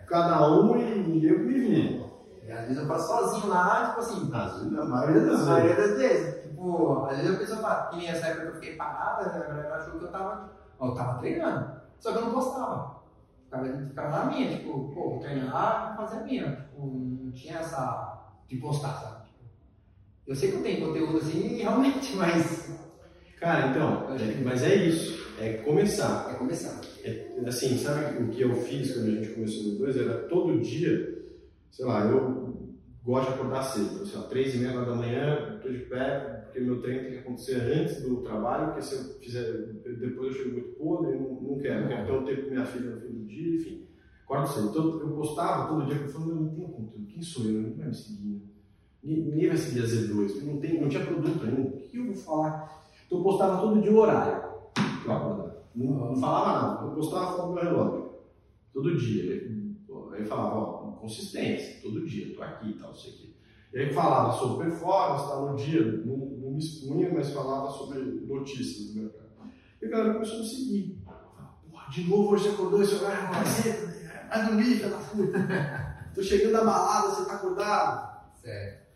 [0.09, 2.09] cada um e eu me vi.
[2.43, 4.31] E às vezes eu faço sozinho lá, tipo assim.
[4.33, 5.47] Às vezes, a maioria das vezes.
[5.47, 6.41] A maioria das vezes.
[6.43, 9.45] Tipo, às vezes a pessoa fala, que nem essa época que eu fiquei parada, né,
[9.45, 10.49] a galera achou que eu tava,
[10.81, 11.71] eu tava treinando.
[11.99, 12.99] Só que eu não postava.
[13.45, 16.55] Ficava, ficava na minha, tipo, pô, vou treinar, vou fazer a minha.
[16.55, 18.18] Tipo, não tinha essa
[18.49, 19.29] de postar, sabe?
[20.27, 22.69] Eu sei que eu tenho conteúdo assim, realmente, mas.
[23.39, 25.27] Cara, então, é, mas é isso.
[25.39, 26.31] É começar.
[26.31, 26.81] É começar.
[27.03, 29.95] É, assim, sabe o que eu fiz quando a gente começou no dois?
[29.95, 31.23] Era todo dia,
[31.71, 32.69] sei lá, eu
[33.03, 34.05] gosto de acordar cedo.
[34.05, 37.17] Sei lá, três e meia da manhã, estou de pé, porque meu treino tem que
[37.19, 39.51] acontecer antes do trabalho, porque se eu fizer,
[39.99, 42.65] depois eu chego muito podre, eu não, não quero, quero ter um tempo com minha
[42.65, 43.88] filha no fim do dia, enfim.
[44.29, 44.69] Acordo cedo.
[44.69, 47.61] Então, eu postava todo dia, eu falava, não tenho conteúdo, quem sou eu?
[47.61, 48.43] Ninguém vai me seguir.
[49.01, 52.15] Ninguém vai seguir a Z2, não, tem, não tinha produto ainda, o que eu vou
[52.15, 52.83] falar?
[53.07, 54.49] Então eu postava todo dia o horário
[55.09, 55.63] eu acordava.
[55.75, 58.11] Não, não falava nada, eu postava foto do meu relógio,
[58.73, 59.49] todo dia.
[60.13, 63.35] Aí eu falava, ó, consistência, todo dia, tô aqui e tal, sei que.
[63.73, 67.99] E aí falava sobre performance, tá, no dia, não, não me expunha, mas falava sobre
[68.01, 69.29] notícias do mercado.
[69.81, 71.01] E a galera começou a me seguir.
[71.69, 73.88] Porra, de novo hoje você acordou esse horário,
[74.29, 76.11] vai dormir, filha da puta.
[76.15, 78.31] Tô chegando da balada, você tá acordado?
[78.41, 78.89] Certo.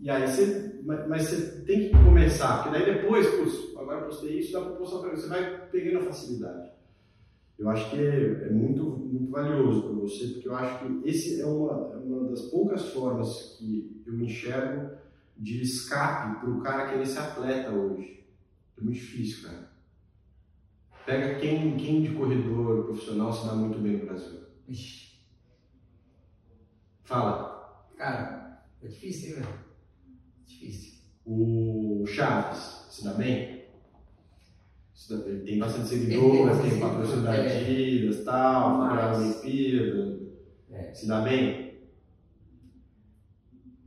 [0.00, 4.40] E aí você, mas você tem que começar, porque daí depois, putz, agora eu postei
[4.40, 6.70] isso, dá pra postar pra você vai pegando a facilidade.
[7.58, 11.40] Eu acho que é, é muito, muito valioso para você, porque eu acho que esse
[11.40, 14.90] é uma, é uma das poucas formas que eu enxergo
[15.36, 18.24] de escape para o cara querer ser atleta hoje.
[18.76, 19.72] É muito difícil, cara.
[21.06, 24.43] Pega quem, quem de corredor profissional se dá muito bem no Brasil.
[24.68, 25.18] Ixi.
[27.04, 27.86] Fala.
[27.96, 29.58] Cara, é difícil, hein, velho?
[30.46, 30.94] Difícil.
[31.26, 33.64] O Chaves se dá bem?
[35.10, 40.18] Ele tem bastante seguidores, tem patrocínio da Adidas e tal, para a Olimpíada.
[40.70, 40.94] É.
[40.94, 41.64] Se dá bem?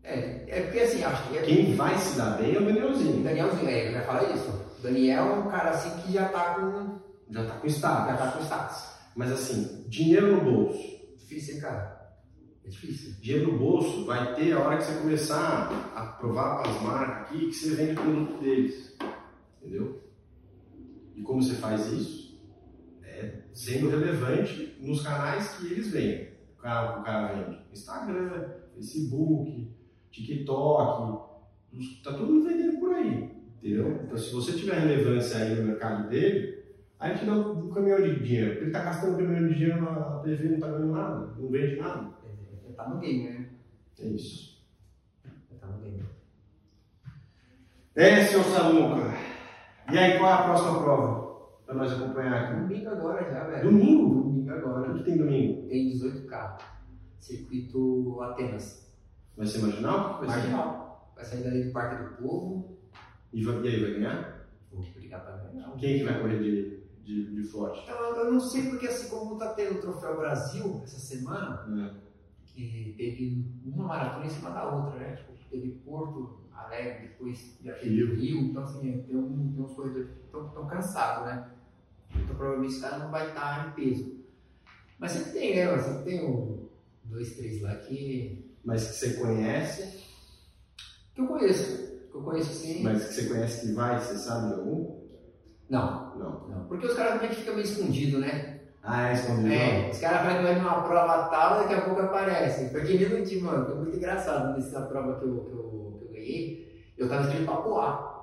[0.04, 1.38] É, é porque assim, acho que.
[1.38, 1.42] É...
[1.42, 3.24] Quem vai se dar bem é o Danielzinho.
[3.24, 4.50] Danielzinho, é, eu já falei isso.
[4.50, 7.00] O Daniel é um cara assim que já tá com.
[7.30, 8.08] Já tá com status.
[8.08, 8.97] Já tá com status.
[9.18, 10.80] Mas assim, dinheiro no bolso.
[11.18, 12.16] Difícil, hein, cara?
[12.64, 13.16] É difícil.
[13.20, 17.18] Dinheiro no bolso vai ter a hora que você começar a provar para as marcas
[17.22, 18.96] aqui que você vende o produto deles.
[19.60, 20.04] Entendeu?
[21.16, 22.40] E como você faz isso?
[23.04, 26.30] É sendo relevante nos canais que eles vendem.
[26.56, 29.76] O cara, o cara vende Instagram, Facebook,
[30.12, 31.26] TikTok,
[32.04, 33.32] tá todo mundo vendendo por aí.
[33.58, 34.00] Entendeu?
[34.04, 36.57] Então, se você tiver relevância aí no mercado dele,
[37.00, 38.52] aí te dá um, um caminhão de dinheiro.
[38.60, 41.76] Ele está gastando um caminhão de dinheiro na TV, não está ganhando nada, não vende
[41.78, 42.10] nada.
[42.66, 43.50] Ele tá no game, né?
[44.00, 44.66] É isso.
[45.50, 46.04] Ele tá no game.
[47.96, 49.12] É, senhor Samuca.
[49.92, 51.28] E aí, qual é a próxima prova?
[51.66, 52.62] Para nós acompanhar aqui.
[52.62, 53.64] Domingo agora já, velho.
[53.70, 54.16] Domingo?
[54.24, 54.94] Domingo O agora.
[54.94, 55.68] que tem domingo?
[55.68, 56.58] Tem 18K.
[57.20, 58.88] Circuito Atenas.
[59.36, 60.20] Vai ser marginal?
[60.20, 60.36] Vai ser.
[60.36, 61.12] Marginal.
[61.16, 62.78] Vai sair dali do Parque do Povo.
[63.34, 64.48] E, vai- e aí, vai ganhar?
[64.72, 65.72] Vou brigar pra ganhar.
[65.78, 66.77] Quem que vai correr de,
[67.08, 67.82] de, de forte?
[67.84, 72.08] Então, eu não sei porque assim como tá tendo o Troféu Brasil essa semana, É.
[72.46, 75.16] que teve uma maratona em cima da outra, né?
[75.16, 78.16] Tipo, teve Porto Alegre, depois já teve Rio.
[78.16, 81.50] Rio, então assim, tem, um, tem uns corredores que estão cansados, né?
[82.16, 84.18] Então provavelmente esse cara não vai estar em peso.
[85.00, 85.78] Mas sempre tem, né?
[85.78, 86.68] Sempre tem um,
[87.06, 90.04] dois, três lá que, Mas que você conhece,
[91.16, 91.88] que eu conheço.
[92.12, 92.84] Que eu conheço sim.
[92.84, 94.97] mas que você conhece que vai, você sabe de algum?
[95.70, 96.48] Não, Não.
[96.48, 96.66] não.
[96.68, 98.62] Porque os caras também ficam meio escondidos, né?
[98.84, 99.52] Ah, é escondido.
[99.52, 102.70] É, os caras que vai numa prova tal, daqui a pouco aparece.
[102.70, 106.94] Porque tinha, mano, foi muito engraçado nessa prova que eu, que eu, que eu ganhei.
[106.98, 108.16] Eu tava escrito Papuá.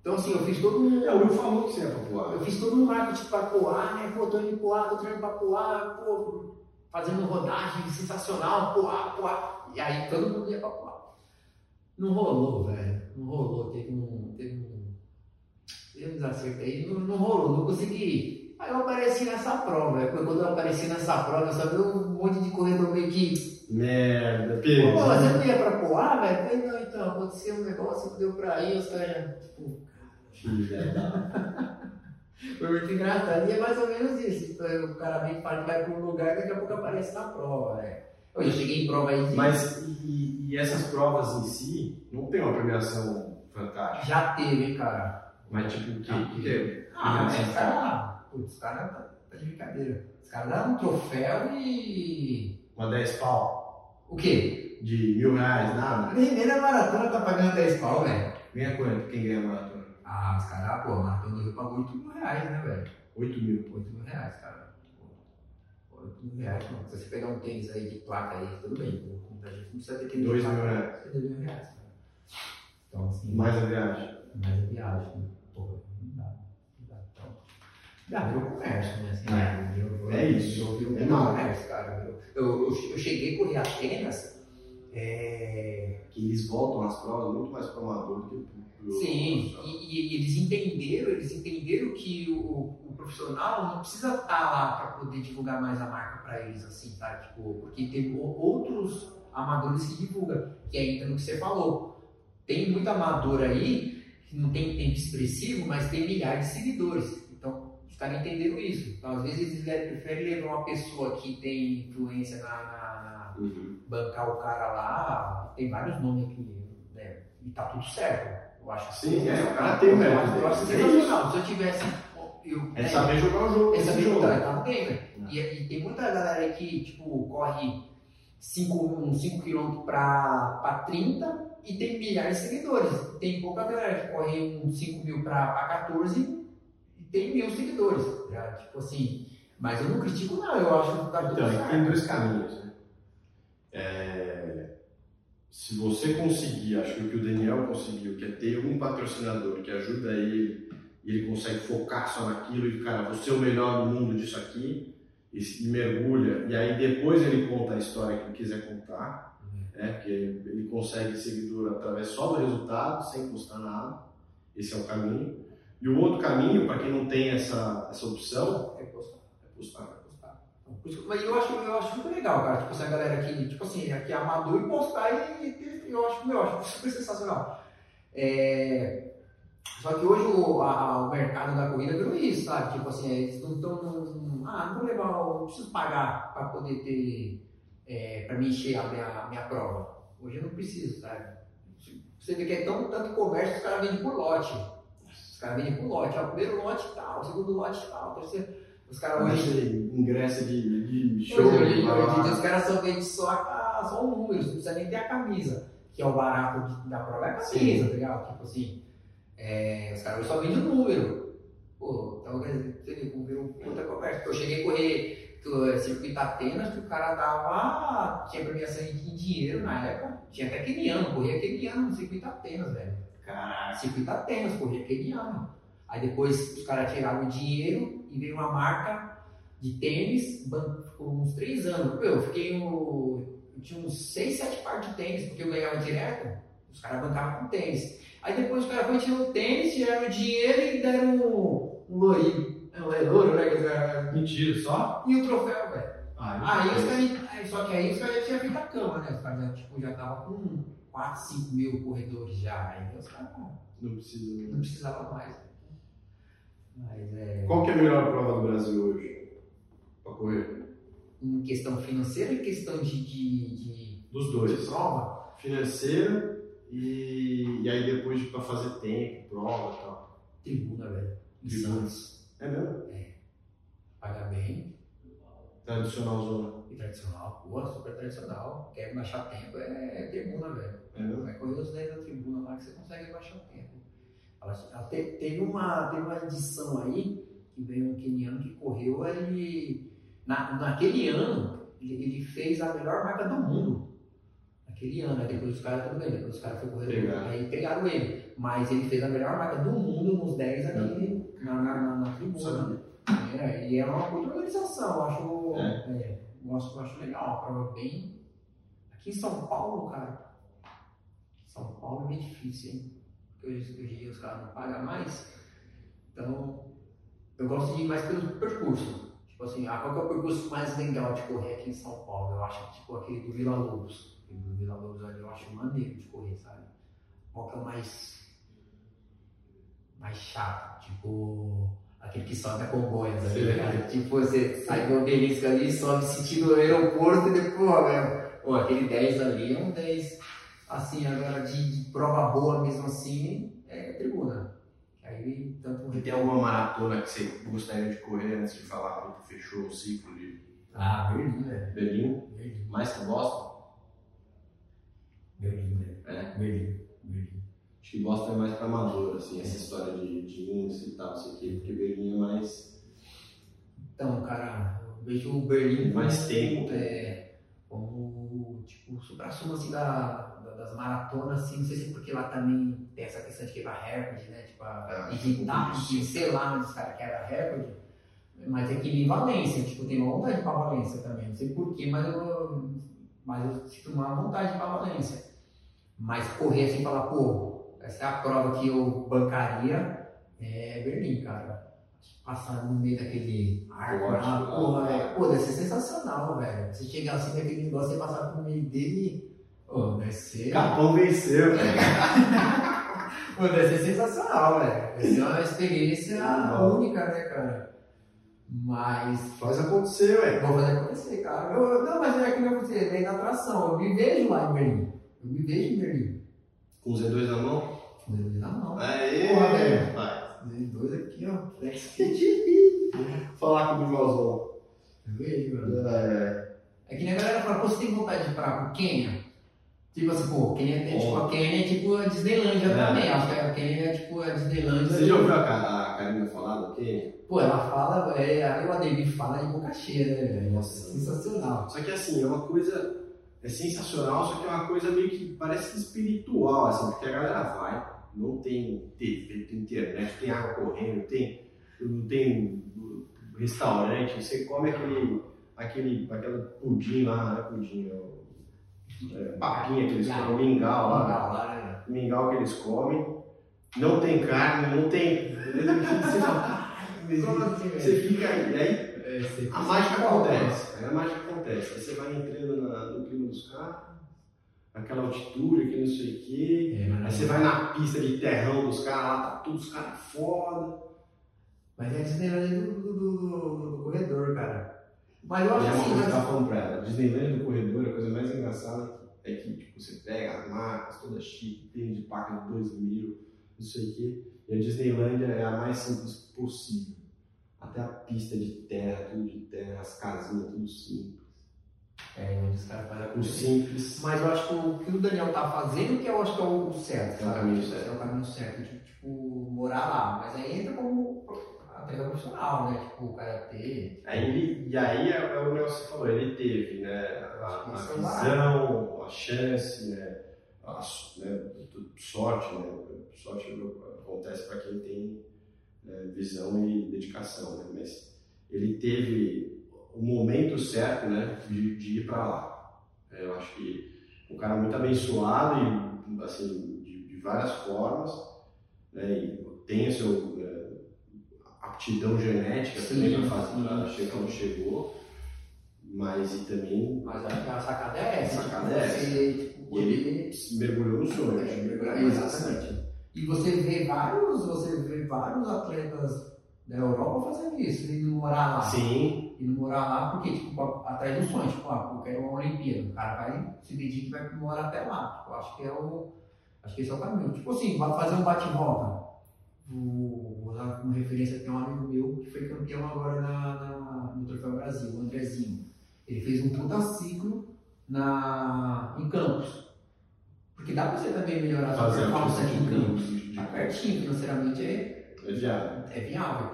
[0.00, 1.04] Então, assim, eu fiz todo um.
[1.04, 2.32] É, o Will falou que você ia popular.
[2.32, 4.12] Eu fiz todo um marketing Poá, né?
[4.16, 6.56] Pô, tô indo Poá, tô treinando pra Poá, pô,
[6.90, 9.66] fazendo rodagem sensacional, Poá, Poá.
[9.74, 11.14] E aí todo mundo ia pra Poá.
[11.98, 13.02] Não rolou, velho.
[13.16, 13.70] Não rolou.
[13.72, 14.34] Teve um.
[14.36, 14.71] Teve um.
[16.08, 18.54] Um desacerto aí, não, não rolou, não consegui.
[18.58, 20.12] Aí eu apareci nessa prova, velho.
[20.12, 23.52] Quando eu apareci nessa prova, eu só vi um monte de corredor meio que.
[23.70, 24.92] Merda, Pô, Pedro.
[24.92, 26.38] você não ia pra Poá, velho?
[26.38, 29.80] Eu falei, não, então, aconteceu um negócio que deu pra ir, os caras, tipo,
[32.58, 33.48] Foi muito engraçado.
[33.48, 34.52] E é mais ou menos isso.
[34.52, 37.14] Então, O cara vem fala que vai para um lugar e daqui a pouco aparece
[37.14, 37.82] na prova.
[37.82, 38.02] Né?
[38.34, 39.36] Eu cheguei em prova aí de.
[39.36, 44.06] Mas e, e essas provas em si não tem uma premiação fantástica.
[44.06, 45.21] Já teve, cara.
[45.52, 46.88] Mas tipo, o que, Já que?
[46.96, 48.22] Ah, mas os caras.
[48.30, 50.06] Putz, os caras tá, tá de brincadeira.
[50.22, 52.58] Os caras dão um troféu e.
[52.74, 54.80] Uma 10 pau O quê?
[54.82, 56.12] de mil reais, nada.
[56.14, 58.32] Nem, nem na maratona tá pagando 10 pau, velho.
[58.54, 59.08] Ganha quanto?
[59.08, 59.84] Quem ganha a maratona?
[60.04, 62.90] Ah, os caras, pô, a maratona do Rio pagou 8 mil reais, né, velho?
[63.14, 63.70] 8 mil.
[63.74, 64.74] 8 mil reais, cara.
[65.90, 66.84] Pô, 8 mil reais, não.
[66.84, 68.88] Se você pegar um tênis aí de placa aí, tudo bem.
[68.88, 71.12] A gente não precisa ter tênis 2 de mil reais.
[71.12, 71.92] 2 mil reais, cara.
[72.88, 73.34] Então, assim.
[73.34, 74.18] Mais a viagem.
[74.34, 75.28] mais a viagem, né?
[75.54, 75.72] Porra,
[76.02, 76.34] não dá.
[76.80, 77.02] Não dá.
[77.12, 77.28] Então.
[78.08, 79.10] Dá, virou comércio, né?
[79.10, 79.30] Assim, É.
[79.32, 79.72] né?
[79.74, 80.54] Virou- É isso.
[80.64, 81.26] Virou, virou, É virou mal.
[81.32, 82.20] comércio, cara.
[82.34, 84.42] Eu, eu, eu cheguei a correr Atenas.
[84.92, 86.04] É...
[86.10, 88.92] Que eles voltam às provas muito mais pro amador do que pro.
[88.92, 94.72] Sim, e, e- eles entenderam, eles entenderam que o, o profissional não precisa estar lá
[94.76, 97.14] para poder divulgar mais a marca para eles, assim, tá?
[97.16, 102.12] Tipo, porque tem o- outros amadores que divulgam, que é entra no que você falou.
[102.46, 103.91] Tem muito amador aí
[104.32, 107.28] que não tem tempo expressivo, mas tem milhares de seguidores.
[107.30, 108.90] Então, os caras entenderam isso.
[108.96, 113.34] Então, às vezes, eles le- preferem levar uma pessoa que tem influência na- na- na
[113.38, 113.78] Uhum.
[113.88, 116.48] bancar o cara lá, tem vários nomes aqui,
[116.94, 117.16] né?
[117.44, 118.42] E tá tudo certo.
[118.64, 120.82] Eu acho que Sim, é, o cara tem o eu acho, acho dele.
[120.82, 121.30] sensacional.
[121.32, 121.84] Se eu tivesse.
[122.44, 123.74] Eu, É né, saber jogar o jogo.
[123.76, 124.98] é saber jogar, tá no game.
[125.30, 127.82] E, e tem muita galera que, tipo, corre
[128.40, 128.98] 5
[129.44, 132.92] km pra 30 e tem milhares de seguidores.
[133.20, 138.04] Tem pouca galera que corre uns 5 mil pra 14 e tem mil seguidores.
[138.30, 138.52] tá?
[138.52, 139.26] Tipo assim.
[139.58, 140.56] Mas eu não critico, não.
[140.56, 142.64] Eu acho que tá tudo Então, tem dois caminhos.
[142.64, 142.72] Né?
[143.72, 144.42] É,
[145.52, 149.60] se você conseguir, acho que o que o Daniel conseguiu, que é ter um patrocinador
[149.62, 150.70] que ajuda ele
[151.04, 154.38] e ele consegue focar só naquilo e, cara, você é o melhor do mundo disso
[154.38, 154.94] aqui
[155.32, 159.31] e, e mergulha, e aí depois ele conta a história que ele quiser contar,
[159.74, 159.92] né?
[159.92, 164.02] porque ele consegue seguidor através só do resultado, sem custar nada,
[164.56, 165.42] esse é um caminho.
[165.80, 169.18] E o outro caminho, para quem não tem essa, essa opção, É postar.
[169.44, 170.02] é postar.
[170.82, 172.58] Por isso- Mas eu acho, eu acho muito legal, cara.
[172.58, 175.10] Tipo, essa galera que, tipo assim, aqui é amador e postar
[175.42, 177.62] e, eu acho, eu acho super sensacional.
[178.14, 179.08] É,
[179.80, 182.74] Só que hoje o, a- o mercado da corrida virou isso, sabe?
[182.74, 184.44] Tipo assim, eles não estão.
[184.46, 187.44] Ah, não vou levar, não preciso pagar para poder ter.
[187.92, 189.98] É, para me encher a minha, minha prova.
[190.18, 191.26] Hoje eu não preciso, sabe?
[192.18, 194.54] Você vê que é tão, tanto comércio que os caras vendem por lote.
[195.06, 196.18] Os caras vendem por lote.
[196.18, 198.54] Ó, o primeiro lote tal, o segundo lote tal, o terceiro.
[198.88, 199.90] Os caras hoje.
[199.92, 201.44] Ingresso de, de show.
[201.44, 204.88] Hoje, hoje, hoje os caras só vendem só, a, só o número, não precisa nem
[204.88, 205.70] ter a camisa.
[205.92, 208.32] Que é o barato da prova, é a camisa, tá ligado?
[208.32, 208.82] Tipo assim,
[209.36, 211.36] é, os caras hoje só vendem o número.
[211.78, 212.52] Pô, então você
[212.86, 214.26] vê virou puta conversa.
[214.26, 215.21] Eu cheguei a correr
[215.78, 218.28] circuito Atenas, que o cara dava.
[218.30, 220.18] tinha premiação em dinheiro na época.
[220.30, 222.96] Tinha até queniano, corria queniano no circuito Atenas, velho.
[223.22, 225.50] Cara, circuito tênis, corria aquele ano.
[225.88, 229.18] Aí depois os caras tiraram o dinheiro e veio uma marca
[229.60, 232.02] de tênis, ficou uns três anos.
[232.02, 232.60] Eu fiquei.
[232.60, 236.36] Eu tinha uns seis, sete pares de tênis, porque eu ganhava direto,
[236.72, 238.00] os caras bancavam com tênis.
[238.22, 242.51] Aí depois os caras foram tirando o tênis, tiraram o dinheiro e deram um, um.
[242.74, 243.50] É é louro, né?
[243.50, 245.04] que os caras- Mentira, só?
[245.06, 245.92] E o troféu, velho.
[246.16, 246.84] Ah, Aí os
[247.20, 247.50] caras.
[247.50, 249.10] Só que aí os caras já tinham feito a cama, né?
[249.10, 252.68] Os caras já, tipo, já tava com 4, 5 mil corredores já.
[252.70, 254.52] Aí os caras não, Não precisa.
[254.52, 255.36] não precisavam mais.
[256.76, 257.44] Mas é.
[257.46, 259.32] Qual que é a melhor prova do Brasil hoje?
[260.02, 260.62] Pra correr?
[261.20, 264.66] Em questão financeira e questão de, de, de, Dos de dois.
[264.68, 270.20] prova, Financeira e, e aí depois de pra fazer tempo, prova e tal.
[270.42, 271.16] tribuna, velho.
[271.44, 271.48] Em.
[271.48, 272.21] Santos.
[272.42, 272.82] É mesmo?
[274.00, 274.74] Paga bem.
[275.64, 276.64] Tradicional zona.
[276.68, 278.72] E tradicional, pô, super tradicional.
[278.74, 280.80] Quer baixar tempo é, é tribuna, velho.
[280.96, 281.22] É mesmo?
[281.22, 283.70] Vai correr os 10 da tribuna lá que você consegue baixar o tempo.
[284.72, 287.24] Até, teve, uma, teve uma edição aí
[287.54, 289.92] que veio um keniano que correu, ele,
[290.26, 293.92] na, naquele ano, ele, ele fez a melhor marca do mundo.
[294.68, 297.86] Naquele ano, aí depois os caras, tudo bem, depois os caras foram correr, aí pegaram
[297.86, 298.32] ele.
[298.36, 302.16] Mas ele fez a melhor marca do mundo nos 10 ali na, na, na, na
[302.16, 302.82] tribuna.
[303.38, 305.90] É, e é uma outra organização, acho, É.
[305.90, 308.20] é, gosto, eu acho legal, prova bem.
[308.92, 310.32] Aqui em São Paulo, cara,
[311.46, 313.02] São Paulo é bem difícil, hein?
[313.32, 315.32] Porque hoje, hoje em dia os caras não pagam mais.
[316.12, 316.64] Então,
[317.38, 319.10] eu gosto de ir mais pelo percurso.
[319.26, 322.36] Tipo assim, ah, qual é o percurso mais legal de correr aqui em São Paulo?
[322.36, 324.22] Eu acho tipo aquele do Vila Lobos.
[324.24, 326.62] Aquele do Vila Lobos ali eu acho maneiro de correr, sabe?
[327.32, 328.21] Qual que é o mais.
[330.02, 330.84] Mais chato?
[330.84, 331.70] Tipo.
[332.00, 333.56] Aquele que sobe a ali, Sim.
[333.58, 333.78] cara.
[333.86, 338.22] Tipo, você sai do obelisco ali, sobe sentido aeroporto e depois, ó, velho.
[338.42, 340.18] Pô, aquele 10 ali é um 10
[340.68, 344.56] assim, agora de, de prova boa mesmo assim, é tribuna.
[345.02, 349.34] Aí tanto E tem alguma maratona que você gostaria de correr antes de falar que
[349.34, 350.40] fechou o ciclo de
[350.74, 351.72] Ah, Berlim, velho.
[351.74, 352.20] Berlim?
[352.36, 353.74] Berlim, Mais que Boston?
[355.38, 355.98] Berlim, velho.
[356.06, 356.22] É.
[356.38, 357.41] Berlim, Berlim.
[357.92, 361.16] Que Boston é mais pra amador, assim, essa história de, de índice e tal, não
[361.18, 362.82] sei o quê, porque Berlim é mais.
[363.94, 366.72] Então, cara, eu vejo o Berlim Mais tempo.
[366.72, 367.34] É,
[367.68, 372.12] como, tipo, o supra-sumo, assim, da, da- das maratonas, assim, não sei se é porque
[372.14, 375.88] lá também tem essa questão de quebrar recorde, né, tipo, a É, evitar, isso.
[375.88, 377.74] que, sei lá, onde os caras quebram recorde,
[378.46, 381.90] mas é que nem Valência, tipo, tem uma vontade pra Valência também, não sei porquê,
[381.90, 382.70] mas eu,
[383.26, 385.30] mas eu sinto uma vontade pra Valência.
[385.98, 387.51] Mas correr assim e falar, pô,
[388.00, 390.08] a prova que eu bancaria,
[390.40, 391.72] é Berlim, cara.
[392.24, 396.72] Passar no meio daquele arco lá, porra, é, pô, deve ser sensacional, velho.
[396.72, 399.36] Você chegar assim naquele negócio e passar por meio dele,
[399.66, 400.52] pô, deve ser.
[400.52, 401.80] Capão venceu, velho.
[403.36, 404.96] Pô, deve ser sensacional, velho.
[404.96, 406.24] Deve ser uma experiência
[406.60, 407.74] única, né, cara?
[408.48, 409.20] Mas.
[409.38, 410.46] Faz acontecer, velho.
[410.46, 411.54] Vou fazer acontecer, cara.
[411.54, 413.72] Eu, não, mas não é que não você vem na atração.
[413.72, 414.92] Eu me vejo lá em Berlim.
[415.24, 416.22] Eu me vejo em Berlim.
[416.82, 417.81] Com o Z2 na mão?
[418.08, 418.78] Mão.
[418.78, 420.72] Aê, Porra, velho.
[420.72, 421.52] dois aqui, ó.
[423.38, 424.50] Falar com o Bivalzão.
[425.08, 425.88] Eu vejo, mano.
[425.88, 426.52] É,
[426.88, 429.20] É que nem a galera fala, pô, você tem vontade de ir pra Quênia?
[429.94, 432.86] Tipo assim, pô, Quênia tem, tipo, a Quênia é tipo a Disneylândia É.
[432.86, 433.08] também.
[433.08, 434.86] Acho que a Quênia é tipo a Disneylândia.
[434.86, 437.14] Você já ouviu a, a Karina falar do quê?
[437.28, 440.52] Pô, ela fala, é, aí o Ademir fala em boca cheia, né, velho?
[440.52, 440.92] Nossa.
[440.92, 441.68] Sensacional.
[441.70, 443.00] Só que assim, é uma coisa.
[443.42, 447.42] É sensacional, só que é uma coisa meio que parece espiritual, assim, porque a galera
[447.42, 452.62] vai, não tem TV, tem internet, tem água correndo, tem, não tem
[453.38, 455.22] restaurante, você come aquele,
[455.56, 458.22] aquele, aquele pudim lá, não é pudim, é, o-
[459.16, 461.82] é papinha que eles comem, mingau lá, né?
[461.88, 463.16] mingau que eles comem,
[463.76, 465.32] não tem carne, não tem.
[467.08, 469.20] Você Como assim, fica aí, aí É,
[469.52, 471.74] a mágica acontece, aí a mágica acontece.
[471.74, 473.98] Aí você vai entrando na- no clima dos carros,
[474.74, 476.76] aquela altitude, aquele não sei o quê.
[476.80, 479.72] É, mas, Aí você vai na pista de terrão dos caras lá, tá todos os
[479.72, 480.82] caras foda.
[481.76, 484.72] mas é a Disneylândia do, do, do- do corredor, cara.
[485.24, 487.44] Mas eu E acho é uma coisa que eu tava falando pra ela, Disneyland do
[487.44, 491.92] corredor, a coisa mais engraçada é que tipo, você pega as marcas, toda chique, tem
[491.92, 493.18] de placa de 2 mil,
[493.58, 494.22] não sei o quê.
[494.48, 496.96] E a Disneylândia é a mais simples possível.
[497.60, 501.21] Até a pista de terra, tudo de terra, as casinhas, tudo simples.
[502.16, 505.50] É, os caras fazem O simples Mas eu acho que o que o Daniel tá
[505.50, 507.24] fazendo, que eu acho que é o certo.
[507.24, 507.88] É o caminho certo.
[507.88, 508.62] É o caminho certo.
[508.62, 509.08] Tipo, tipo,
[509.50, 510.18] morar lá.
[510.24, 511.26] Mas aí entra como
[511.74, 512.80] atleta profissional, né?
[512.80, 514.00] Tipo, o karatê.
[514.06, 517.08] Aí ele, e aí é, é o negócio que você falou, ele teve né,
[517.40, 520.22] a, a é visão, a chance, né,
[520.64, 520.80] a,
[521.18, 521.50] né,
[521.98, 522.82] sorte, né?
[523.14, 523.52] Sorte
[524.00, 525.24] acontece para quem tem
[525.84, 527.64] né, visão e dedicação, né?
[527.74, 528.16] Mas
[528.50, 529.61] ele teve
[529.94, 532.82] o momento certo, né, de, de ir para lá.
[533.12, 533.92] Eu acho que
[534.30, 535.60] um cara muito abençoado
[536.08, 538.10] e assim de, de várias formas,
[538.92, 539.18] né?
[539.18, 540.66] E tem a sua é,
[541.60, 545.02] aptidão genética sim, também para fazer, para chegar onde chegou
[545.92, 547.02] mas e também.
[547.04, 548.42] Mas acho que a sacada é essa.
[548.42, 549.06] Sacada é essa.
[549.06, 551.40] e ele mergulhou no sonho.
[551.40, 552.82] É, exatamente.
[553.14, 556.32] E você vê vários, você vê vários atletas
[556.66, 558.62] da Europa fazendo isso, indo morar lá.
[558.62, 559.21] Sim.
[559.42, 562.88] Indo morar lá porque, tipo, atrás do sonho, tipo, ah, eu quero uma Olimpíada.
[562.88, 565.18] O cara vai se dedica e vai morar até lá.
[565.18, 566.12] Tipo, acho que é o.
[566.62, 567.32] Acho que esse é o caminho.
[567.32, 569.02] Tipo assim, vai fazer um bate-volta.
[569.66, 574.24] Vou usar como referência tem um amigo meu que foi campeão agora na, na, no
[574.26, 575.66] Troféu Brasil, o Andrezinho.
[576.06, 577.48] Ele fez um puta ciclo
[577.88, 579.72] na, em Campos.
[580.54, 583.34] Porque dá pra você também melhorar a sua performance aqui em Campos.
[583.34, 585.82] Tá pertinho, financeiramente é, é viável.
[585.90, 586.50] É viável.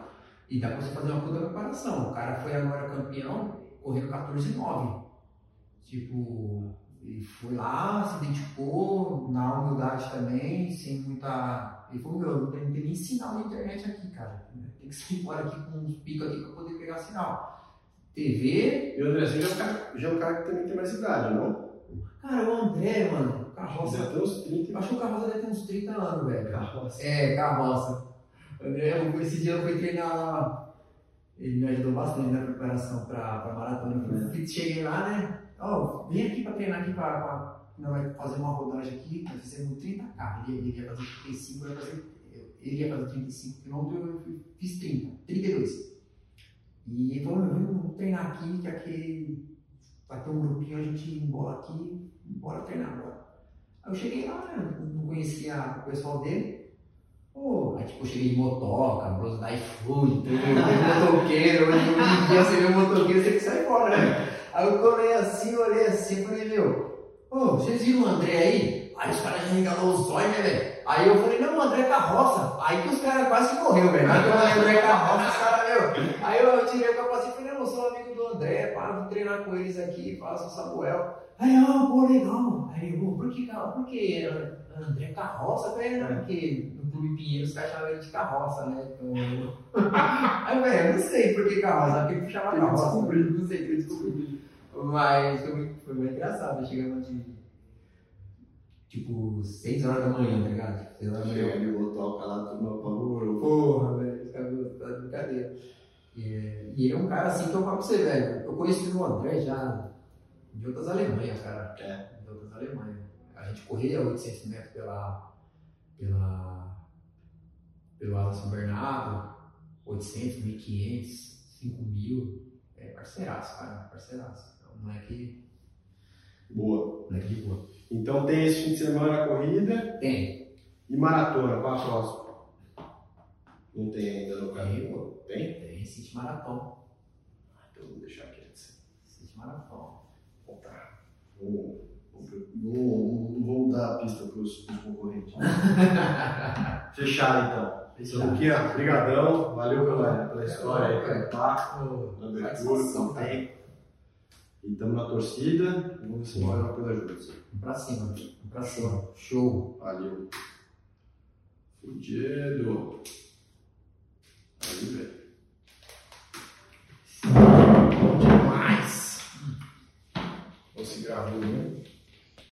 [0.49, 2.11] E dá pra você fazer uma puta preparação.
[2.11, 5.05] O cara foi agora campeão correndo 14,9.
[5.85, 11.87] Tipo, ele foi lá, se dedicou, na humildade também, sem muita.
[11.91, 14.49] Ele falou, meu, não tem, não tem nem sinal na internet aqui, cara.
[14.81, 17.59] Tem que sair embora aqui com uns picos aqui pra poder pegar sinal.
[18.15, 18.97] TV.
[18.99, 20.95] E o Andrezinho já é um cara, já é um cara que também tem mais
[20.95, 21.69] idade, não?
[22.21, 23.99] Cara, o André, mano, carroça.
[23.99, 24.79] Deve ter uns 30.
[24.79, 26.51] Acho que o carroça deve ter uns 30 anos, velho.
[26.51, 27.03] Carroça.
[27.03, 28.09] É, carroça.
[28.61, 30.75] André, esse dia eu fui treinar.
[31.39, 34.33] Ele me ajudou bastante na preparação pra, pra maratona.
[34.35, 34.47] É.
[34.47, 35.43] Cheguei lá, né?
[35.61, 37.57] Ó, oh, vem aqui pra treinar aqui pra...
[37.79, 40.49] Não, vai fazer uma rodagem aqui, ser no 30k.
[40.49, 42.05] Ele, ele ia fazer 35, eu ia fazer.
[42.61, 45.99] Ele ia fazer 35 km, eu fiz 30, 32.
[46.89, 49.59] E vamos, vamos treinar aqui, que aqui
[50.09, 53.27] vai ter um grupinho, a gente embola aqui, bora treinar agora.
[53.85, 56.58] Aí eu cheguei lá, né, não conhecia o pessoal dele.
[57.41, 60.29] Pô, aí tipo, eu cheguei de motoca, blusa da iFood,
[61.01, 64.29] motoqueiro, em dia você vê um motoqueiro, você que sai fora, né?
[64.53, 68.93] Aí eu colei assim, olhei assim, falei, meu, ô, vocês viram o André aí?
[68.99, 70.79] Aí os caras regalou os olhos, né, velho?
[70.85, 72.59] Aí eu falei, não, o André Carroça.
[72.61, 74.11] Aí que os caras quase morreu, velho.
[74.11, 76.27] Aí o André Carroça, os caras, meu.
[76.27, 79.09] Aí eu tirei o capacete e falei, não, eu sou amigo do André, para, vou
[79.09, 81.15] treinar com eles aqui, faço o Samuel.
[81.39, 82.69] Aí, ah, pô, legal.
[82.75, 84.27] Aí eu, por que, por que
[84.85, 86.05] André Carroça, velho?
[86.05, 86.15] É.
[86.15, 88.89] Porque no Clube Pinheiro os caras chamavam ele de carroça, né?
[88.93, 89.55] Então...
[90.47, 92.85] Aí, velho, eu não sei por que carroça, porque ele chamava carroça.
[92.85, 94.41] Descobri, não sei, eu descobri.
[94.75, 97.39] Mas foi muito, foi muito engraçado, chegando de
[98.89, 100.99] tipo, 6 horas da manhã, tá ligado?
[100.99, 101.45] 6 horas da manhã.
[101.45, 103.41] Chega ali, botar o calado, tomar pavor.
[103.41, 104.45] Porra, velho, esse cara
[104.79, 105.57] tá de brincadeira.
[106.17, 108.41] E, e ele é um cara assim que eu falo pra você, velho.
[108.45, 109.91] Eu conheci o André já
[110.55, 111.77] de outras Alemanhas, cara.
[111.79, 112.21] É.
[112.23, 113.08] De outras Alemanhas.
[113.49, 115.35] A gente corria 800 metros pela.
[115.97, 116.87] pela.
[117.99, 119.35] pelo Asa São Bernardo,
[119.87, 121.11] 800, 1500,
[121.61, 122.49] 5000.
[122.77, 124.63] É parceiraço, cara, parceiraço.
[124.63, 125.49] É um moleque.
[126.51, 127.07] Boa.
[127.11, 127.67] Moleque de boa.
[127.91, 129.99] Então tem esse fim de semana a corrida?
[129.99, 130.59] Tem.
[130.91, 132.29] E maratona, qual a próxima?
[133.75, 135.19] Não tem ainda no caminho?
[135.27, 135.61] Tem?
[135.61, 136.73] Tem, City Maratona.
[137.57, 138.83] Ah, então vamos deixar aqui antes.
[139.07, 140.01] City Maratona.
[140.47, 141.05] Bom, tá.
[141.41, 141.88] Vamos,
[142.57, 145.35] vamos, vamos dar a pista para os concorrentes.
[146.95, 147.89] Fechado então.
[147.97, 148.31] Fechado.
[148.31, 149.55] Luquinha, obrigadão.
[149.55, 153.59] Valeu pela, pela história pelo papo, na abertura, pelo tempo.
[154.65, 155.99] E estamos na torcida.
[156.01, 157.27] Vamos ver se vai uma coisa juntos.
[157.27, 158.15] Vamos pra cima,
[158.51, 159.09] pra cima.
[159.17, 159.79] Show.
[159.81, 160.29] Valeu.
[161.81, 163.03] Fudido.
[164.61, 165.19] Aí, velho.
[167.25, 169.21] Bom demais.
[170.77, 171.83] Você gravou, né?